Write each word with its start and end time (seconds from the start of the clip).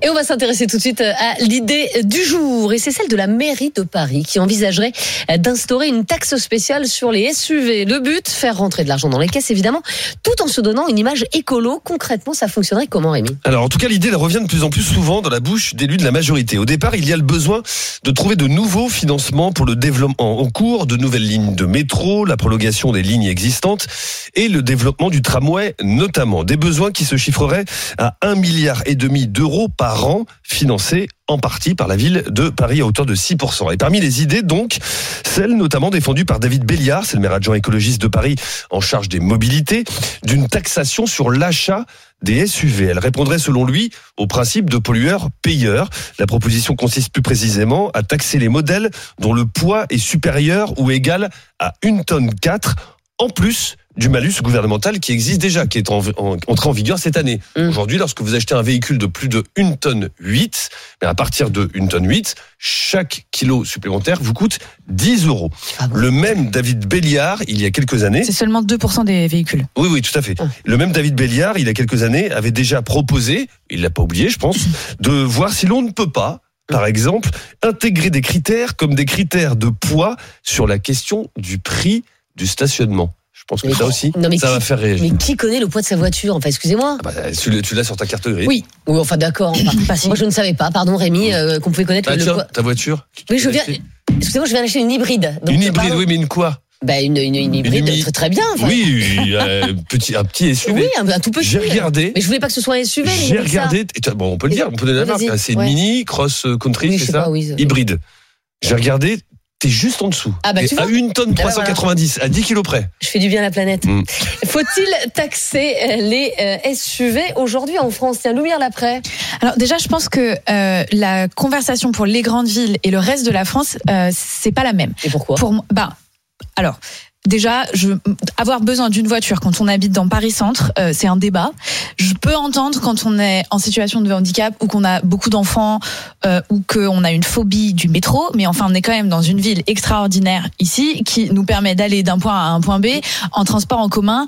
Et 0.00 0.08
on 0.08 0.14
va 0.14 0.22
s'intéresser 0.22 0.66
tout 0.66 0.76
de 0.76 0.82
suite 0.82 1.00
à 1.00 1.34
l'idée 1.40 1.88
du 2.04 2.22
jour. 2.22 2.72
Et 2.72 2.78
c'est 2.78 2.92
celle 2.92 3.08
de 3.08 3.16
la 3.16 3.26
mairie 3.26 3.72
de 3.74 3.82
Paris 3.82 4.22
qui 4.24 4.38
envisagerait 4.38 4.92
d'instaurer 5.38 5.88
une 5.88 6.04
taxe 6.04 6.36
spéciale 6.36 6.86
sur 6.86 7.10
les 7.10 7.32
SUV. 7.32 7.84
Le 7.84 7.98
but, 7.98 8.28
faire 8.28 8.58
rentrer 8.58 8.84
de 8.84 8.88
l'argent 8.88 9.08
dans 9.08 9.18
les 9.18 9.28
caisses, 9.28 9.50
évidemment, 9.50 9.82
tout 10.22 10.40
en 10.42 10.46
se 10.46 10.60
donnant 10.60 10.86
une 10.86 10.98
image 10.98 11.24
écolo. 11.32 11.80
Concrètement, 11.82 12.32
ça 12.32 12.46
fonctionnerait 12.46 12.86
comment, 12.86 13.10
Rémi? 13.10 13.30
Alors, 13.44 13.64
en 13.64 13.68
tout 13.68 13.78
cas, 13.78 13.88
l'idée 13.88 14.10
revient 14.10 14.40
de 14.40 14.46
plus 14.46 14.62
en 14.62 14.70
plus 14.70 14.82
souvent 14.82 15.20
dans 15.20 15.30
la 15.30 15.40
bouche 15.40 15.74
d'élus 15.74 15.96
de 15.96 16.04
la 16.04 16.12
majorité. 16.12 16.58
Au 16.58 16.64
départ, 16.64 16.94
il 16.94 17.04
y 17.08 17.12
a 17.12 17.16
le 17.16 17.22
besoin 17.22 17.62
de 18.04 18.10
trouver 18.12 18.36
de 18.36 18.46
nouveaux 18.46 18.88
financements 18.88 19.52
pour 19.52 19.66
le 19.66 19.74
développement 19.74 20.40
en 20.40 20.48
cours, 20.48 20.86
de 20.86 20.96
nouvelles 20.96 21.26
lignes 21.26 21.56
de 21.56 21.64
métro, 21.66 22.24
la 22.24 22.36
prolongation 22.36 22.92
des 22.92 23.02
lignes 23.02 23.26
existantes 23.26 23.88
et 24.34 24.48
le 24.48 24.62
développement 24.62 25.10
du 25.10 25.22
tramway, 25.22 25.74
notamment. 25.82 26.44
Des 26.44 26.56
besoins 26.56 26.92
qui 26.92 27.04
se 27.04 27.16
chiffreraient 27.16 27.64
à 27.98 28.16
un 28.22 28.36
milliard 28.36 28.82
et 28.86 28.94
demi 28.94 29.26
d'euros 29.26 29.68
par 29.68 29.87
an, 29.94 30.26
financés 30.42 31.08
en 31.26 31.38
partie 31.38 31.74
par 31.74 31.88
la 31.88 31.96
ville 31.96 32.24
de 32.28 32.48
Paris 32.48 32.80
à 32.80 32.86
hauteur 32.86 33.06
de 33.06 33.14
6%. 33.14 33.72
Et 33.72 33.76
parmi 33.76 34.00
les 34.00 34.22
idées, 34.22 34.42
donc, 34.42 34.78
celle 35.26 35.56
notamment 35.56 35.90
défendue 35.90 36.24
par 36.24 36.40
David 36.40 36.64
Béliard, 36.64 37.04
c'est 37.04 37.16
le 37.16 37.22
maire 37.22 37.34
adjoint 37.34 37.56
écologiste 37.56 38.00
de 38.00 38.08
Paris 38.08 38.36
en 38.70 38.80
charge 38.80 39.08
des 39.08 39.20
mobilités, 39.20 39.84
d'une 40.24 40.48
taxation 40.48 41.06
sur 41.06 41.30
l'achat 41.30 41.84
des 42.22 42.46
SUV. 42.46 42.86
Elle 42.86 42.98
répondrait 42.98 43.38
selon 43.38 43.64
lui 43.64 43.90
au 44.16 44.26
principe 44.26 44.70
de 44.70 44.78
pollueur-payeur. 44.78 45.88
La 46.18 46.26
proposition 46.26 46.74
consiste 46.74 47.12
plus 47.12 47.22
précisément 47.22 47.90
à 47.90 48.02
taxer 48.02 48.38
les 48.38 48.48
modèles 48.48 48.90
dont 49.20 49.32
le 49.32 49.46
poids 49.46 49.86
est 49.90 49.98
supérieur 49.98 50.78
ou 50.80 50.90
égal 50.90 51.30
à 51.58 51.74
une 51.82 52.04
tonne 52.04 52.34
4 52.34 52.74
en 53.18 53.28
plus 53.28 53.76
du 53.98 54.08
malus 54.08 54.40
gouvernemental 54.42 55.00
qui 55.00 55.12
existe 55.12 55.40
déjà, 55.40 55.66
qui 55.66 55.76
est 55.78 55.90
en, 55.90 56.00
en- 56.16 56.36
entré 56.46 56.68
en 56.68 56.72
vigueur 56.72 56.98
cette 56.98 57.16
année. 57.16 57.40
Mm. 57.56 57.68
Aujourd'hui, 57.68 57.98
lorsque 57.98 58.20
vous 58.22 58.34
achetez 58.34 58.54
un 58.54 58.62
véhicule 58.62 58.96
de 58.96 59.06
plus 59.06 59.28
de 59.28 59.42
1 59.58 59.72
tonne 59.72 60.08
8, 60.20 60.70
mais 61.02 61.08
à 61.08 61.14
partir 61.14 61.50
de 61.50 61.68
1 61.74 61.86
tonne 61.88 62.08
8, 62.08 62.36
chaque 62.58 63.26
kilo 63.32 63.64
supplémentaire 63.64 64.18
vous 64.22 64.32
coûte 64.34 64.60
10 64.88 65.26
euros. 65.26 65.50
Ah 65.78 65.88
bon 65.88 65.96
Le 65.96 66.10
même 66.12 66.50
David 66.50 66.86
Béliard, 66.86 67.42
il 67.48 67.60
y 67.60 67.66
a 67.66 67.70
quelques 67.70 68.04
années, 68.04 68.22
C'est 68.24 68.32
seulement 68.32 68.62
2% 68.62 69.04
des 69.04 69.26
véhicules. 69.26 69.66
oui, 69.76 69.88
oui, 69.90 70.00
tout 70.00 70.16
à 70.16 70.22
fait. 70.22 70.36
Ah. 70.38 70.44
Le 70.64 70.76
même 70.76 70.92
David 70.92 71.16
Béliard, 71.16 71.58
il 71.58 71.66
y 71.66 71.68
a 71.68 71.74
quelques 71.74 72.04
années, 72.04 72.30
avait 72.30 72.52
déjà 72.52 72.80
proposé, 72.82 73.48
il 73.68 73.82
l'a 73.82 73.90
pas 73.90 74.02
oublié, 74.02 74.28
je 74.30 74.38
pense, 74.38 74.58
de 75.00 75.10
voir 75.10 75.52
si 75.52 75.66
l'on 75.66 75.82
ne 75.82 75.90
peut 75.90 76.10
pas, 76.10 76.40
par 76.68 76.86
exemple, 76.86 77.30
intégrer 77.62 78.10
des 78.10 78.20
critères 78.20 78.76
comme 78.76 78.94
des 78.94 79.06
critères 79.06 79.56
de 79.56 79.68
poids 79.70 80.16
sur 80.44 80.66
la 80.68 80.78
question 80.78 81.28
du 81.36 81.58
prix 81.58 82.04
du 82.36 82.46
stationnement. 82.46 83.12
Je 83.38 83.44
pense 83.46 83.62
que 83.62 83.68
Mais 83.68 83.74
ça 83.74 83.86
aussi, 83.86 84.12
non, 84.18 84.28
mais 84.28 84.36
ça 84.36 84.48
qui- 84.48 84.52
va 84.54 84.60
faire 84.60 84.78
réagir. 84.78 85.04
Mais 85.10 85.16
qui 85.16 85.36
connaît 85.36 85.60
le 85.60 85.68
poids 85.68 85.80
de 85.80 85.86
sa 85.86 85.96
voiture 85.96 86.34
Enfin, 86.36 86.48
excusez-moi. 86.48 86.98
Ah 87.00 87.02
bah, 87.04 87.12
tu 87.32 87.74
l'as- 87.74 87.84
sur 87.84 87.96
ta 87.96 88.04
carte 88.04 88.28
grise. 88.28 88.46
Oui, 88.48 88.64
oui, 88.86 88.98
enfin 88.98 89.16
d'accord. 89.16 89.56
moi, 90.06 90.16
je 90.16 90.24
ne 90.24 90.30
savais 90.30 90.54
pas, 90.54 90.70
pardon 90.70 90.96
Rémi, 90.96 91.32
euh, 91.32 91.58
qu'on 91.60 91.70
pouvait 91.70 91.84
connaître 91.84 92.10
Ah, 92.12 92.16
le 92.16 92.22
tiens, 92.22 92.34
poids. 92.34 92.44
ta 92.44 92.62
voiture. 92.62 93.06
Oui, 93.30 93.38
je 93.38 93.48
viens. 93.48 93.62
Excusez-moi, 94.16 94.46
je 94.46 94.52
viens 94.52 94.62
d'acheter 94.62 94.80
une 94.80 94.90
hybride. 94.90 95.38
Donc, 95.44 95.54
Une 95.54 95.62
hybride, 95.62 95.74
pardon. 95.88 95.96
oui, 95.98 96.04
mais 96.08 96.14
une 96.16 96.26
quoi? 96.28 96.60
Bah, 96.84 97.00
une, 97.00 97.16
une, 97.16 97.34
une 97.34 97.54
hybride, 97.54 97.88
hymi- 97.88 98.02
très, 98.02 98.12
très 98.12 98.28
bien. 98.28 98.44
enfin. 98.54 98.68
Oui, 98.68 99.02
euh, 99.34 99.72
petit, 99.88 100.14
un 100.14 100.24
petit 100.24 100.54
SUV. 100.54 100.74
Oui, 100.82 100.88
un, 101.00 101.08
un 101.08 101.18
tout 101.18 101.30
petit. 101.30 101.48
J'ai 101.48 101.58
regardé. 101.58 102.12
Mais 102.14 102.20
je 102.20 102.26
voulais 102.26 102.38
pas 102.38 102.46
que 102.48 102.52
ce 102.52 102.60
soit 102.60 102.74
un 102.76 102.84
SUV. 102.84 103.08
J'ai 103.10 103.38
regardé. 103.38 103.80
et 103.94 104.10
Bon, 104.14 104.32
on 104.32 104.38
peut 104.38 104.48
le 104.48 104.54
dire, 104.54 104.68
on 104.70 104.76
peut 104.76 104.86
donner 104.86 105.00
la 105.00 105.04
marque. 105.06 105.22
C'est 105.38 105.54
une 105.54 105.58
ouais. 105.60 105.64
mini 105.66 106.04
cross 106.04 106.46
country, 106.60 106.88
Oui, 106.90 106.98
c'est 106.98 107.12
ça 107.12 107.22
pas, 107.22 107.30
oui. 107.30 107.52
Hybride. 107.58 107.98
J'ai 108.62 108.74
regardé. 108.74 109.20
T'es 109.60 109.68
juste 109.68 110.00
en 110.02 110.08
dessous. 110.08 110.32
Ah 110.44 110.52
bah, 110.52 110.64
tu 110.64 110.78
à 110.78 110.84
vois. 110.84 110.92
une 110.92 111.12
tonne 111.12 111.34
Ah 111.36 111.42
bah, 111.42 111.50
390, 111.50 112.20
à 112.22 112.28
10 112.28 112.42
kilos 112.42 112.62
près. 112.62 112.88
Je 113.02 113.08
fais 113.08 113.18
du 113.18 113.28
bien 113.28 113.40
à 113.40 113.42
la 113.42 113.50
planète. 113.50 113.84
Mm. 113.86 114.02
Faut-il 114.46 115.10
taxer 115.14 115.74
euh, 115.82 115.96
les 115.96 116.32
euh, 116.40 116.74
SUV 116.74 117.20
aujourd'hui 117.34 117.76
en 117.80 117.90
France? 117.90 118.18
Tiens, 118.22 118.34
Lumière 118.34 118.60
l'après. 118.60 119.02
Alors 119.40 119.56
déjà, 119.56 119.76
je 119.78 119.88
pense 119.88 120.08
que 120.08 120.36
euh, 120.48 120.84
la 120.92 121.26
conversation 121.26 121.90
pour 121.90 122.06
les 122.06 122.22
grandes 122.22 122.46
villes 122.46 122.78
et 122.84 122.90
le 122.92 122.98
reste 123.00 123.26
de 123.26 123.32
la 123.32 123.44
France, 123.44 123.78
euh, 123.90 124.10
c'est 124.14 124.52
pas 124.52 124.62
la 124.62 124.72
même. 124.72 124.92
Et 125.02 125.10
pourquoi? 125.10 125.34
Pour 125.36 125.52
moi- 125.52 125.64
bah, 125.72 125.90
alors. 126.54 126.78
Déjà, 127.26 127.64
avoir 128.36 128.60
besoin 128.60 128.88
d'une 128.88 129.06
voiture 129.06 129.40
quand 129.40 129.60
on 129.60 129.68
habite 129.68 129.92
dans 129.92 130.08
Paris 130.08 130.30
Centre, 130.30 130.72
euh, 130.78 130.92
c'est 130.94 131.08
un 131.08 131.16
débat. 131.16 131.50
Je 131.98 132.14
peux 132.14 132.34
entendre 132.34 132.80
quand 132.80 133.04
on 133.04 133.18
est 133.18 133.42
en 133.50 133.58
situation 133.58 134.00
de 134.00 134.10
handicap 134.12 134.54
ou 134.62 134.66
qu'on 134.66 134.84
a 134.84 135.02
beaucoup 135.02 135.28
d'enfants 135.28 135.80
euh, 136.24 136.40
ou 136.48 136.62
qu'on 136.66 137.04
a 137.04 137.12
une 137.12 137.24
phobie 137.24 137.74
du 137.74 137.88
métro, 137.88 138.30
mais 138.34 138.46
enfin, 138.46 138.66
on 138.70 138.74
est 138.74 138.82
quand 138.82 138.92
même 138.92 139.08
dans 139.08 139.20
une 139.20 139.40
ville 139.40 139.62
extraordinaire 139.66 140.48
ici 140.58 141.02
qui 141.04 141.30
nous 141.30 141.44
permet 141.44 141.74
d'aller 141.74 142.02
d'un 142.02 142.18
point 142.18 142.34
A 142.34 142.46
à 142.46 142.50
un 142.50 142.60
point 142.60 142.80
B 142.80 142.86
en 143.32 143.44
transport 143.44 143.80
en 143.80 143.88
commun 143.88 144.24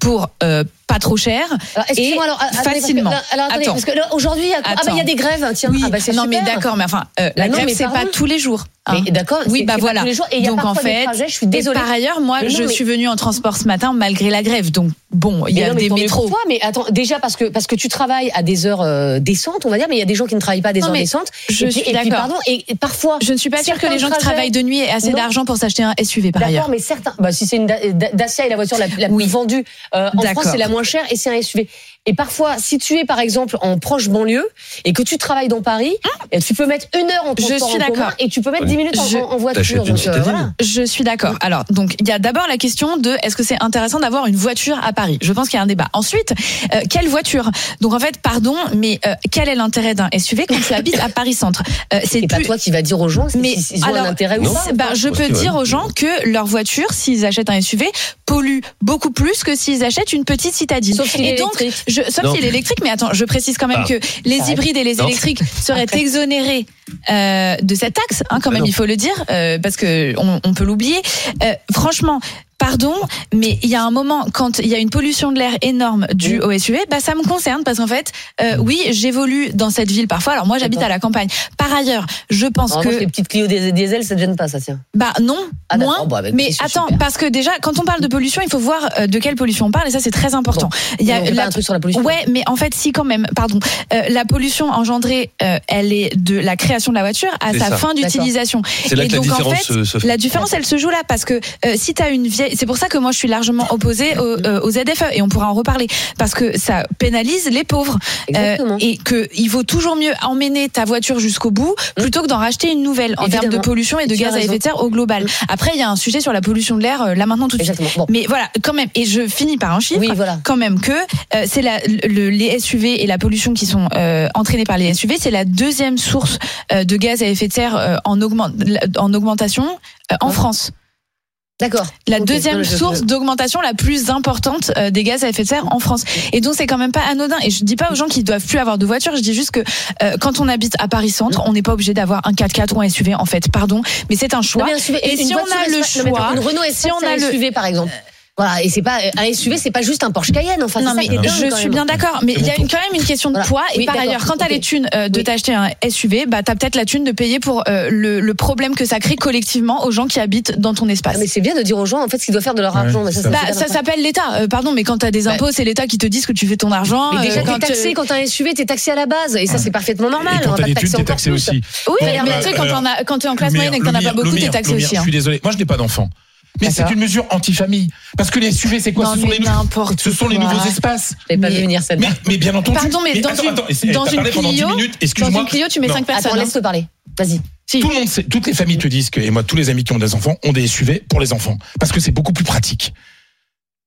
pour 0.00 0.28
euh, 0.42 0.64
pas 0.92 0.98
trop 0.98 1.16
cher. 1.16 1.44
Alors, 1.74 1.86
Et 1.96 2.12
alors, 2.18 2.36
attendez, 2.40 2.56
parce 2.64 2.66
que- 2.74 2.80
facilement. 2.80 3.10
là, 3.10 3.22
alors, 3.32 3.46
attendez, 3.46 3.62
Attends. 3.64 3.72
parce 3.72 3.84
que 3.84 3.92
là, 3.96 4.08
aujourd'hui, 4.12 4.44
il 4.44 4.50
y 4.50 4.54
a 4.54 4.62
quoi 4.62 4.72
Ah, 4.76 4.80
bah, 4.84 4.92
il 4.92 4.98
y 4.98 5.00
a 5.00 5.04
des 5.04 5.14
grèves, 5.14 5.46
tiens. 5.54 5.70
Oui, 5.72 5.82
ah, 5.84 5.88
bah, 5.90 5.98
non 6.14 6.26
mais 6.28 6.40
d'accord, 6.42 6.76
mais 6.76 6.84
enfin, 6.84 7.04
euh, 7.20 7.28
Bah 7.28 7.32
la 7.36 7.48
non, 7.48 7.54
grève 7.54 7.68
c'est 7.74 7.84
pas 7.84 8.04
tous 8.10 8.26
les 8.26 8.38
jours. 8.38 8.64
hein. 8.86 9.00
D'accord, 9.10 9.40
Oui, 9.48 9.64
bah 9.64 9.74
voilà. 9.78 10.00
tous 10.00 10.06
les 10.06 10.14
jours. 10.14 10.26
Et 10.32 10.42
Donc 10.42 10.64
en 10.64 10.74
fait, 10.74 11.04
trajets, 11.04 11.28
je 11.28 11.32
suis 11.32 11.46
désolée. 11.46 11.78
par 11.80 11.90
ailleurs, 11.90 12.20
moi, 12.20 12.38
Mais 12.42 12.48
non, 12.48 12.54
je 12.56 12.62
mais- 12.64 12.68
suis 12.72 12.84
venue 12.84 13.08
en 13.08 13.16
transport 13.16 13.56
ce 13.56 13.64
matin 13.64 13.92
malgré 13.94 14.28
la 14.30 14.42
grève. 14.42 14.70
Donc 14.70 14.90
bon, 15.12 15.46
il 15.46 15.56
y 15.58 15.62
a 15.62 15.68
non, 15.68 15.74
des 15.74 15.88
métros. 15.90 16.28
toi, 16.28 16.38
mais 16.48 16.58
attends, 16.62 16.84
déjà 16.90 17.18
parce 17.18 17.36
que 17.36 17.44
parce 17.46 17.66
que 17.66 17.74
tu 17.76 17.88
travailles 17.88 18.30
à 18.34 18.42
des 18.42 18.66
heures 18.66 18.82
euh, 18.82 19.18
décentes, 19.20 19.64
on 19.66 19.70
va 19.70 19.78
dire, 19.78 19.86
mais 19.88 19.96
il 19.96 20.00
y 20.00 20.02
a 20.02 20.06
des 20.06 20.14
gens 20.14 20.26
qui 20.26 20.34
ne 20.34 20.40
travaillent 20.40 20.62
pas 20.62 20.70
à 20.70 20.72
des 20.72 20.80
Non, 20.80 20.88
heures 20.88 20.92
décentes. 20.94 21.28
je 21.48 21.64
et 21.66 21.68
puis, 21.68 21.80
suis 21.82 21.92
d'accord. 21.92 22.10
pardon, 22.12 22.34
et, 22.46 22.64
parfois. 22.80 23.18
Je 23.22 23.32
ne 23.32 23.38
suis 23.38 23.50
pas 23.50 23.62
sûre 23.62 23.78
que 23.78 23.86
les 23.86 23.98
gens 23.98 24.10
qui 24.10 24.18
travaillent 24.18 24.50
de 24.50 24.62
nuit 24.62 24.80
aient 24.80 24.90
assez 24.90 25.12
d'argent 25.12 25.44
pour 25.44 25.56
s'acheter 25.56 25.82
un 25.82 25.94
SUV 26.02 26.32
par 26.32 26.42
ailleurs. 26.42 26.62
D'accord, 26.62 26.70
mais 26.70 26.78
certains. 26.78 27.14
Bah, 27.18 27.32
si 27.32 27.46
c'est 27.46 27.56
une 27.56 27.66
Da- 27.66 27.76
Da- 27.92 28.08
Dacia 28.14 28.46
et 28.46 28.48
la 28.48 28.56
voiture 28.56 28.78
la, 28.78 28.88
plus 28.88 29.26
vendue 29.28 29.64
euh, 29.94 30.10
en. 30.16 30.22
France, 30.32 30.46
c'est 30.50 30.56
la 30.58 30.68
moins 30.68 30.81
chère 30.82 31.10
et 31.10 31.16
c'est 31.16 31.30
un 31.30 31.40
SUV. 31.40 31.68
Et 32.04 32.14
parfois, 32.14 32.56
si 32.58 32.78
tu 32.78 32.98
es 32.98 33.04
par 33.04 33.20
exemple 33.20 33.56
en 33.60 33.78
proche 33.78 34.08
banlieue 34.08 34.44
et 34.84 34.92
que 34.92 35.02
tu 35.02 35.18
travailles 35.18 35.46
dans 35.46 35.62
Paris, 35.62 35.94
et 36.32 36.40
tu 36.40 36.52
peux 36.52 36.66
mettre 36.66 36.86
une 36.98 37.08
heure 37.08 37.24
en 37.26 37.34
Je 37.38 37.46
transport 37.46 37.70
suis 37.70 37.80
en 37.80 37.86
commun 37.86 37.98
d'accord. 38.00 38.12
et 38.18 38.28
tu 38.28 38.40
peux 38.42 38.50
mettre 38.50 38.64
10 38.64 38.76
minutes 38.76 38.98
en, 38.98 39.06
Je- 39.06 39.18
en- 39.18 39.30
en 39.30 39.52
T'achètes 39.52 39.76
voiture. 39.78 39.84
Donc, 39.84 40.06
euh, 40.08 40.20
voilà. 40.22 40.50
Je 40.60 40.82
suis 40.82 41.04
d'accord. 41.04 41.36
Alors, 41.40 41.62
donc, 41.70 41.94
il 42.00 42.08
y 42.08 42.10
a 42.10 42.18
d'abord 42.18 42.46
la 42.48 42.56
question 42.56 42.96
de 42.96 43.16
est-ce 43.22 43.36
que 43.36 43.44
c'est 43.44 43.62
intéressant 43.62 44.00
d'avoir 44.00 44.26
une 44.26 44.34
voiture 44.34 44.80
à 44.82 44.92
Paris? 44.92 45.18
Je 45.22 45.32
pense 45.32 45.48
qu'il 45.48 45.58
y 45.58 45.60
a 45.60 45.62
un 45.62 45.66
débat. 45.66 45.88
Ensuite, 45.92 46.34
euh, 46.74 46.80
quelle 46.90 47.06
voiture? 47.06 47.48
Donc, 47.80 47.94
en 47.94 48.00
fait, 48.00 48.16
pardon, 48.20 48.56
mais 48.74 48.98
euh, 49.06 49.14
quel 49.30 49.48
est 49.48 49.54
l'intérêt 49.54 49.94
d'un 49.94 50.08
SUV 50.18 50.46
quand 50.48 50.58
tu 50.60 50.74
habites 50.74 50.98
à 50.98 51.08
Paris 51.08 51.34
Centre? 51.34 51.62
Euh, 51.94 52.00
C'est 52.04 52.26
pas 52.26 52.40
toi 52.40 52.58
qui 52.58 52.72
va 52.72 52.82
dire 52.82 53.00
aux 53.00 53.08
gens 53.08 53.28
Mais 53.38 53.54
s'ils 53.54 53.76
ils 53.78 53.84
ont 53.84 53.88
alors, 53.88 54.06
un 54.06 54.10
intérêt 54.10 54.38
ou 54.40 54.52
pas. 54.52 54.64
Ben, 54.74 54.94
je 54.94 55.08
peux 55.08 55.28
dire 55.28 55.54
aux 55.54 55.64
gens 55.64 55.86
que 55.94 56.28
leur 56.28 56.46
voiture, 56.46 56.88
s'ils 56.92 57.24
achètent 57.24 57.50
un 57.50 57.60
SUV, 57.60 57.86
pollue 58.26 58.58
beaucoup 58.80 59.12
plus 59.12 59.44
que 59.44 59.54
s'ils 59.54 59.84
achètent 59.84 60.12
une 60.12 60.24
petite 60.24 60.54
citadine. 60.54 60.96
Sauf 60.96 61.14
et 61.16 61.36
donc. 61.36 61.52
Je, 61.92 62.02
sauf 62.10 62.24
Non. 62.24 62.34
s'il 62.34 62.44
est 62.44 62.48
électrique, 62.48 62.78
mais 62.82 62.90
attends, 62.90 63.12
je 63.12 63.24
précise 63.24 63.56
quand 63.58 63.68
même 63.68 63.82
Ah. 63.84 63.88
que 63.88 64.00
les 64.24 64.40
Arrête. 64.40 64.52
hybrides 64.52 64.76
et 64.76 64.84
les 64.84 64.94
Non. 64.96 65.06
électriques 65.06 65.42
seraient 65.60 65.82
Après. 65.82 66.00
exonérés 66.00 66.66
euh, 67.10 67.56
de 67.62 67.74
cette 67.74 67.94
taxe, 67.94 68.22
hein, 68.30 68.38
quand 68.42 68.50
Ah 68.50 68.54
même, 68.54 68.60
non. 68.62 68.66
il 68.66 68.74
faut 68.74 68.86
le 68.86 68.96
dire, 68.96 69.14
euh, 69.30 69.58
parce 69.58 69.76
que 69.76 70.14
on, 70.18 70.40
on 70.44 70.54
peut 70.54 70.64
l'oublier. 70.64 71.00
Euh, 71.42 71.52
franchement. 71.72 72.20
Pardon, 72.64 72.94
mais 73.34 73.58
il 73.62 73.68
y 73.68 73.74
a 73.74 73.82
un 73.82 73.90
moment 73.90 74.26
quand 74.32 74.58
il 74.58 74.66
y 74.68 74.74
a 74.74 74.78
une 74.78 74.90
pollution 74.90 75.32
de 75.32 75.38
l'air 75.38 75.52
énorme 75.62 76.06
due 76.14 76.40
Oui. 76.44 76.56
au 76.56 76.58
SUV, 76.58 76.78
bah 76.90 76.98
ça 77.00 77.14
me 77.14 77.22
concerne 77.22 77.64
parce 77.64 77.78
qu'en 77.78 77.86
fait, 77.86 78.12
euh, 78.40 78.56
oui, 78.58 78.80
j'évolue 78.90 79.50
dans 79.52 79.70
cette 79.70 79.90
ville 79.90 80.06
parfois. 80.08 80.34
Alors 80.34 80.46
moi, 80.46 80.58
j'habite 80.58 80.80
à 80.82 80.88
la 80.88 80.98
campagne. 80.98 81.28
Par 81.56 81.74
ailleurs, 81.74 82.06
je 82.30 82.46
pense 82.46 82.76
que 82.76 82.88
les 82.88 83.06
petites 83.06 83.28
Clio 83.28 83.46
diesel, 83.46 84.04
ça 84.04 84.14
te 84.14 84.20
gêne 84.20 84.36
pas, 84.36 84.48
ça 84.48 84.60
tient. 84.60 84.80
bah 84.94 85.12
non, 85.20 85.38
Ah, 85.70 85.78
moins. 85.78 86.04
Bon, 86.06 86.16
avec 86.16 86.34
mais 86.34 86.46
des 86.48 86.52
sous, 86.52 86.64
attends, 86.64 86.84
super. 86.86 86.98
parce 86.98 87.16
que 87.16 87.26
déjà, 87.26 87.50
quand 87.62 87.78
on 87.80 87.84
parle 87.84 88.00
de 88.00 88.06
pollution, 88.08 88.42
il 88.44 88.50
faut 88.50 88.58
voir 88.58 88.88
euh, 88.98 89.06
de 89.06 89.18
quelle 89.18 89.34
pollution 89.36 89.66
on 89.66 89.70
parle, 89.70 89.88
et 89.88 89.90
ça 89.90 90.00
c'est 90.00 90.10
très 90.10 90.34
important. 90.34 90.68
Il 91.00 91.06
Non, 91.06 91.14
c'est 91.24 91.34
pas 91.34 91.44
un 91.46 91.50
truc 91.50 91.64
sur 91.64 91.72
la 91.72 91.80
pollution. 91.80 92.02
Ouais, 92.02 92.24
mais 92.28 92.42
en 92.46 92.56
fait, 92.56 92.74
si 92.74 92.92
quand 92.92 93.04
même, 93.04 93.26
pardon, 93.34 93.58
Euh, 93.92 94.02
la 94.08 94.24
pollution 94.24 94.70
engendrée, 94.70 95.30
euh, 95.42 95.58
elle 95.68 95.92
est 95.92 96.16
de 96.16 96.38
la 96.38 96.56
création 96.56 96.92
de 96.92 96.96
la 96.96 97.02
voiture 97.02 97.28
à 97.40 97.52
sa 97.52 97.68
ça. 97.70 97.76
fin 97.76 97.94
d'utilisation. 97.94 98.62
C'est 98.86 98.94
là 98.96 99.04
Et 99.04 99.08
que 99.08 99.12
la 99.14 99.18
donc 99.18 99.26
en 99.26 99.36
différence 99.36 99.64
fait, 99.66 99.84
se, 99.84 100.06
la 100.06 100.16
différence, 100.16 100.52
elle 100.52 100.64
se 100.64 100.76
joue 100.78 100.88
là 100.90 101.02
parce 101.06 101.24
que 101.24 101.34
euh, 101.66 101.74
si 101.76 101.92
tu 101.94 102.02
as 102.02 102.10
une 102.10 102.26
vieille, 102.26 102.51
c'est 102.54 102.66
pour 102.66 102.76
ça 102.76 102.88
que 102.88 102.98
moi 102.98 103.12
je 103.12 103.18
suis 103.18 103.28
largement 103.28 103.66
opposée 103.70 104.16
au, 104.18 104.22
euh, 104.46 104.60
aux 104.62 104.70
ZFE 104.70 105.04
et 105.12 105.22
on 105.22 105.28
pourra 105.28 105.48
en 105.50 105.54
reparler 105.54 105.86
parce 106.18 106.34
que 106.34 106.56
ça 106.58 106.84
pénalise 106.98 107.48
les 107.50 107.64
pauvres. 107.64 107.98
Euh, 108.36 108.56
et 108.80 108.96
que 108.96 109.28
il 109.34 109.48
vaut 109.48 109.62
toujours 109.62 109.96
mieux 109.96 110.12
emmener 110.22 110.68
ta 110.68 110.84
voiture 110.84 111.18
jusqu'au 111.18 111.50
bout 111.50 111.74
plutôt 111.96 112.22
que 112.22 112.28
d'en 112.28 112.38
racheter 112.38 112.70
une 112.72 112.82
nouvelle 112.82 113.14
en 113.18 113.28
termes 113.28 113.48
de 113.48 113.58
pollution 113.58 113.98
et 113.98 114.06
de 114.06 114.14
Tu 114.14 114.20
gaz 114.22 114.34
à 114.34 114.40
effet 114.40 114.58
de 114.58 114.62
serre 114.62 114.82
au 114.82 114.90
global. 114.90 115.24
Mm. 115.24 115.28
Après, 115.48 115.70
il 115.74 115.80
y 115.80 115.82
a 115.82 115.90
un 115.90 115.96
sujet 115.96 116.20
sur 116.20 116.32
la 116.32 116.40
pollution 116.40 116.76
de 116.76 116.82
l'air 116.82 117.02
euh, 117.02 117.14
là 117.14 117.26
maintenant 117.26 117.48
tout 117.48 117.56
de 117.58 117.62
suite. 117.62 117.80
Bon. 117.96 118.06
Mais 118.08 118.24
voilà, 118.28 118.48
quand 118.62 118.72
même, 118.72 118.88
et 118.94 119.04
je 119.04 119.26
finis 119.26 119.58
par 119.58 119.72
un 119.74 119.80
chiffre 119.80 120.00
Oui, 120.00 120.10
voilà. 120.14 120.38
quand 120.44 120.56
même 120.56 120.80
que 120.80 120.92
euh, 120.92 121.44
c'est 121.46 121.62
la, 121.62 121.78
le- 121.86 122.30
les 122.30 122.58
SUV 122.60 123.02
et 123.02 123.06
la 123.06 123.18
pollution 123.18 123.52
qui 123.54 123.66
sont 123.66 123.88
euh, 123.96 124.28
entraînées 124.34 124.64
par 124.64 124.78
les 124.78 124.92
SUV, 124.94 125.16
c'est 125.20 125.30
la 125.30 125.44
deuxième 125.44 125.98
source 125.98 126.38
euh, 126.72 126.84
de 126.84 126.96
gaz 126.96 127.22
à 127.22 127.26
effet 127.26 127.48
de 127.48 127.52
serre 127.52 127.76
euh, 127.76 127.96
en, 128.04 128.20
en 128.20 129.14
augmentation 129.14 129.64
euh, 130.12 130.16
en. 130.20 130.30
France. 130.30 130.70
D'accord. 131.60 131.86
La 132.08 132.18
deuxième 132.18 132.64
source 132.64 133.02
d'augmentation 133.02 133.60
la 133.60 133.72
plus 133.74 134.10
importante 134.10 134.72
euh, 134.76 134.90
des 134.90 135.04
gaz 135.04 135.22
à 135.22 135.28
effet 135.28 135.44
de 135.44 135.48
serre 135.48 135.72
en 135.72 135.78
France. 135.78 136.02
Et 136.32 136.40
donc 136.40 136.54
c'est 136.56 136.66
quand 136.66 136.78
même 136.78 136.90
pas 136.90 137.02
anodin. 137.08 137.36
Et 137.44 137.50
je 137.50 137.64
dis 137.64 137.76
pas 137.76 137.88
aux 137.92 137.94
gens 137.94 138.06
qui 138.08 138.24
doivent 138.24 138.44
plus 138.44 138.58
avoir 138.58 138.78
de 138.78 138.86
voiture, 138.86 139.14
je 139.14 139.20
dis 139.22 139.32
juste 139.34 139.52
que 139.52 139.60
euh, 140.02 140.16
quand 140.20 140.40
on 140.40 140.48
habite 140.48 140.74
à 140.80 140.88
Paris 140.88 141.10
Centre, 141.10 141.42
on 141.46 141.52
n'est 141.52 141.62
pas 141.62 141.74
obligé 141.74 141.94
d'avoir 141.94 142.20
un 142.26 142.32
4x4 142.32 142.74
ou 142.74 142.80
un 142.80 142.88
SUV 142.88 143.14
en 143.14 143.26
fait. 143.26 143.48
Pardon, 143.52 143.82
mais 144.10 144.16
c'est 144.16 144.34
un 144.34 144.42
choix. 144.42 144.62
Non, 144.62 144.68
mais 144.70 144.74
un 144.74 144.78
SUV, 144.78 144.98
Et 145.04 145.16
si 145.16 145.34
on 145.34 145.38
a 145.38 145.68
le 145.68 145.82
choix, 145.84 146.32
une 146.32 146.40
Renault 146.40 146.62
si 146.72 146.88
on 146.90 147.06
a 147.06 147.16
le- 147.16 147.30
SUV 147.30 147.52
par 147.52 147.66
exemple. 147.66 147.92
Voilà, 148.42 148.62
et 148.64 148.68
c'est 148.68 148.82
pas 148.82 148.98
un 149.18 149.32
SUV, 149.32 149.56
c'est 149.56 149.70
pas 149.70 149.82
juste 149.82 150.02
un 150.02 150.10
Porsche 150.10 150.32
Cayenne. 150.32 150.62
Enfin, 150.64 150.80
Non 150.80 150.94
mais 150.96 151.06
ça 151.06 151.12
dingue, 151.12 151.24
je 151.28 151.48
quand 151.50 151.56
suis 151.56 151.68
bien 151.68 151.84
d'accord, 151.84 152.20
mais 152.24 152.32
il 152.36 152.44
y 152.44 152.50
a 152.50 152.56
une- 152.56 152.66
quand 152.68 152.78
même 152.78 152.94
une 153.00 153.04
question 153.06 153.30
de 153.30 153.34
Voilà. 153.34 153.48
poids. 153.48 153.62
Et 153.74 153.78
Oui, 153.78 153.86
par 153.86 153.96
ailleurs, 153.98 154.24
quand 154.26 154.36
t'as 154.36 154.46
Ok. 154.46 154.50
les 154.50 154.60
thunes 154.60 154.88
euh, 154.94 155.08
de 155.08 155.18
Oui. 155.18 155.24
t'acheter 155.24 155.54
un 155.54 155.70
SUV, 155.88 156.26
bah 156.26 156.42
t'as 156.42 156.54
peut-être 156.56 156.74
la 156.74 156.84
thune 156.84 157.04
de 157.04 157.12
payer 157.12 157.38
pour 157.38 157.62
euh, 157.68 157.88
le, 157.90 158.20
le 158.20 158.34
problème 158.34 158.74
que 158.74 158.84
ça 158.84 158.98
crée 158.98 159.14
collectivement 159.16 159.84
aux 159.84 159.90
gens 159.92 160.06
qui 160.06 160.18
habitent 160.18 160.58
dans 160.58 160.74
ton 160.74 160.88
espace. 160.88 161.12
Ah, 161.16 161.20
mais 161.20 161.26
c'est 161.28 161.40
bien 161.40 161.54
de 161.54 161.62
dire 161.62 161.78
aux 161.78 161.86
gens 161.86 162.02
en 162.02 162.08
fait 162.08 162.18
ce 162.18 162.24
qu'ils 162.24 162.32
doivent 162.32 162.42
faire 162.42 162.54
de 162.54 162.62
leur 162.62 162.74
Ouais, 162.74 162.80
argent. 162.80 163.04
Mais 163.04 163.12
ça, 163.12 163.28
Bah, 163.30 163.38
ça 163.52 163.60
après. 163.62 163.68
s'appelle 163.68 164.02
l'État. 164.02 164.22
Euh, 164.40 164.48
pardon, 164.48 164.72
mais 164.72 164.82
quand 164.82 164.98
t'as 164.98 165.10
des 165.12 165.22
Bah. 165.22 165.32
impôts, 165.34 165.52
c'est 165.52 165.64
l'État 165.64 165.86
qui 165.86 165.98
te 165.98 166.06
dit 166.06 166.20
ce 166.20 166.26
que 166.26 166.32
tu 166.32 166.46
fais 166.46 166.56
ton 166.56 166.72
argent. 166.72 167.12
Mais 167.14 167.28
déjà, 167.28 167.40
euh, 167.40 167.44
t'es 167.44 167.50
quand, 167.52 167.58
taxé 167.60 167.88
euh, 167.90 167.92
quand 167.94 168.06
t'as 168.06 168.16
un 168.16 168.26
SUV, 168.26 168.54
t'es 168.54 168.64
taxé 168.64 168.90
à 168.90 168.94
la 168.96 169.06
base. 169.06 169.36
Et 169.36 169.46
ça, 169.46 169.58
c'est 169.58 169.70
parfaitement 169.70 170.10
normal. 170.10 170.34
Et 170.40 170.44
quand 170.44 170.54
t'as 170.54 170.64
des 170.64 170.74
thunes, 170.74 170.90
t'es 170.92 171.04
taxé 171.04 171.30
aussi. 171.30 171.60
Oui, 171.86 171.94
mais 172.00 172.18
euh, 172.18 172.22
tu 172.38 172.48
sais, 172.48 172.54
quand 172.54 172.66
quand 173.06 173.18
t'es 173.18 173.28
en 173.28 173.36
classe 173.36 173.52
moyenne 173.52 173.74
et 173.74 173.78
que 173.78 173.84
t'en 173.84 173.94
as 173.94 174.02
pas 174.02 174.12
beaucoup, 174.12 174.34
t'es 174.36 174.48
taxé 174.48 174.74
aussi. 174.74 174.94
Je 174.94 174.96
hein. 175.00 175.02
suis 175.02 175.12
désolé. 175.12 175.40
Moi, 175.44 175.52
je 175.52 175.58
n'ai 175.58 175.64
pas 175.64 175.76
d'enfant. 175.76 176.08
Mais 176.60 176.70
c'est 176.70 176.88
une 176.90 176.98
mesure 177.00 177.24
anti-famille. 177.30 177.88
Parce 178.16 178.30
que 178.30 178.38
les 178.38 178.52
SUV, 178.52 178.78
c'est 178.80 178.92
quoi? 178.92 179.06
Non, 179.06 179.14
Ce 179.14 179.20
sont 179.20 179.26
mais 179.26 179.38
les 179.38 179.44
nou- 179.44 179.46
n'importe 179.46 180.00
Ce 180.00 180.10
sont 180.12 180.28
les 180.28 180.36
quoi. 180.36 180.52
nouveaux 180.52 180.64
espaces. 180.66 181.14
J'avais 181.28 181.40
pas 181.40 181.48
Mais- 181.50 181.60
venir 181.62 181.80
Mais, 181.80 181.86
celle-là. 181.86 182.08
mais 182.28 182.36
bien 182.36 182.54
entendu. 182.54 182.76
Pardon, 182.78 183.00
mais 183.02 183.20
dans 183.20 183.30
attends, 183.30 183.42
une- 183.42 183.48
attends, 183.50 183.66
dans 183.92 184.04
une 184.06 184.16
parlé 184.16 184.30
pendant 184.30 184.50
10 184.50 184.56
Clio, 184.56 184.68
minutes. 184.76 184.98
Dans 185.18 185.30
une 185.40 185.46
Clio, 185.46 185.66
tu 185.68 185.80
mets 185.80 185.86
Non. 185.88 185.94
5 185.94 186.06
personnes. 186.06 186.32
Attends, 186.32 186.40
laisse-le 186.40 186.60
parler. 186.62 186.86
Vas-y. 187.18 187.40
Si. 187.66 187.80
Tout 187.80 187.88
le 187.88 187.94
monde 187.94 188.08
sait, 188.08 188.22
toutes 188.24 188.46
les 188.46 188.54
familles 188.54 188.76
te 188.78 188.86
disent 188.88 189.08
que, 189.10 189.20
et 189.20 189.30
moi, 189.30 189.42
tous 189.42 189.56
les 189.56 189.70
amis 189.70 189.82
qui 189.84 189.92
ont 189.92 189.98
des 189.98 190.14
enfants 190.14 190.36
ont 190.44 190.52
des 190.52 190.66
SUV 190.68 191.02
pour 191.08 191.20
les 191.20 191.32
enfants. 191.32 191.56
Parce 191.80 191.90
que 191.90 192.00
c'est 192.00 192.10
beaucoup 192.12 192.32
plus 192.34 192.44
pratique. 192.44 192.92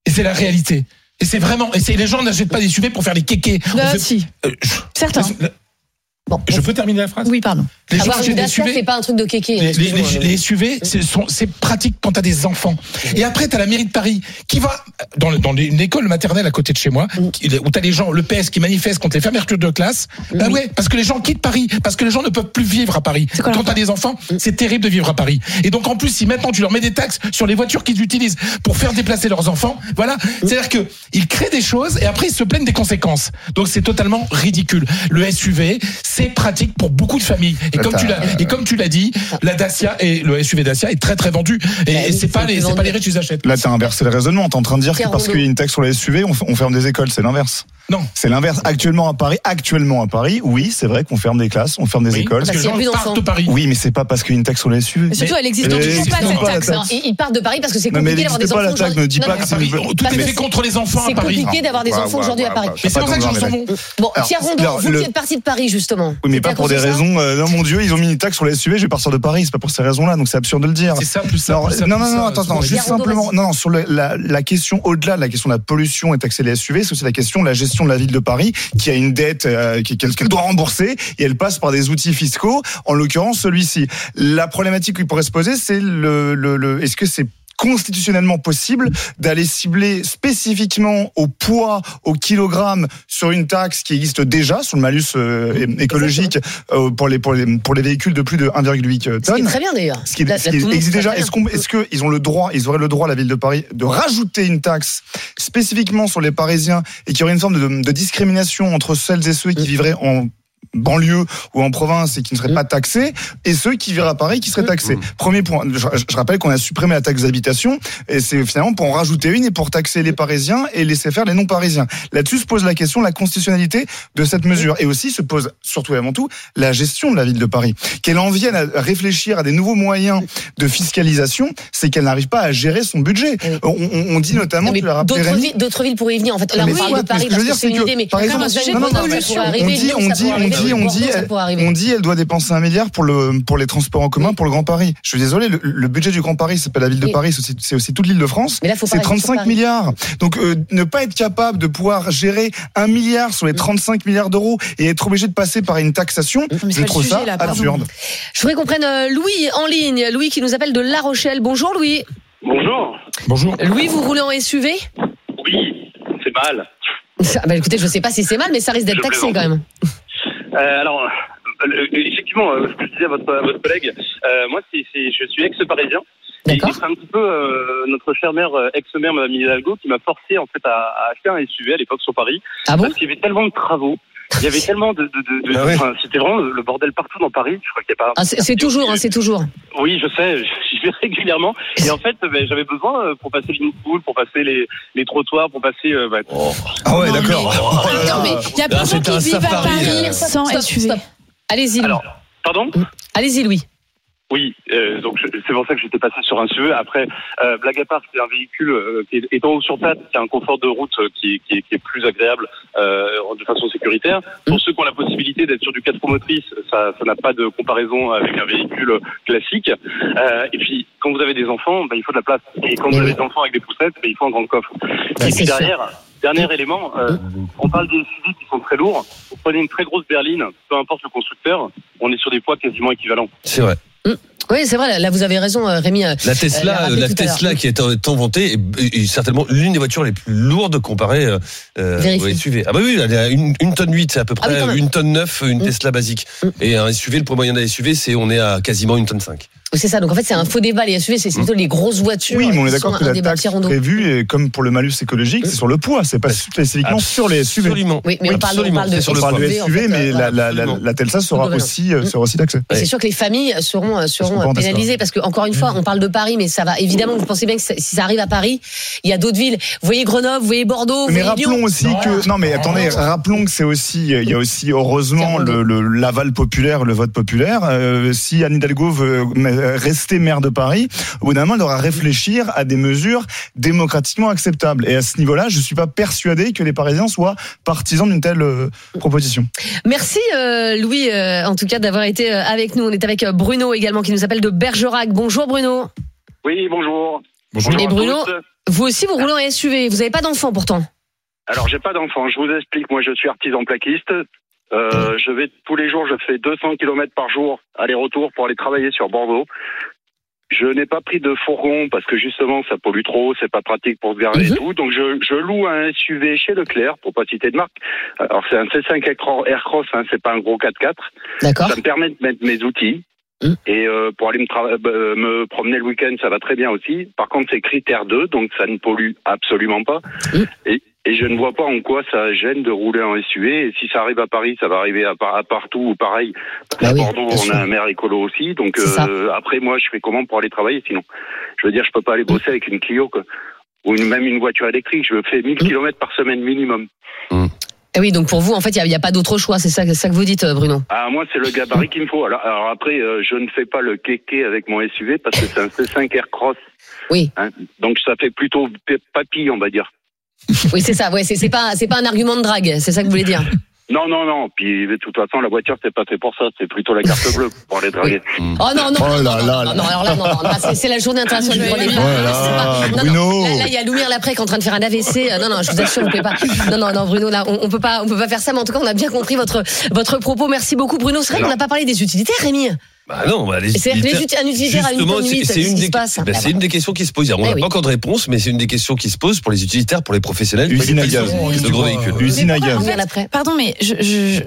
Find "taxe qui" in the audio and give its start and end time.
93.48-93.94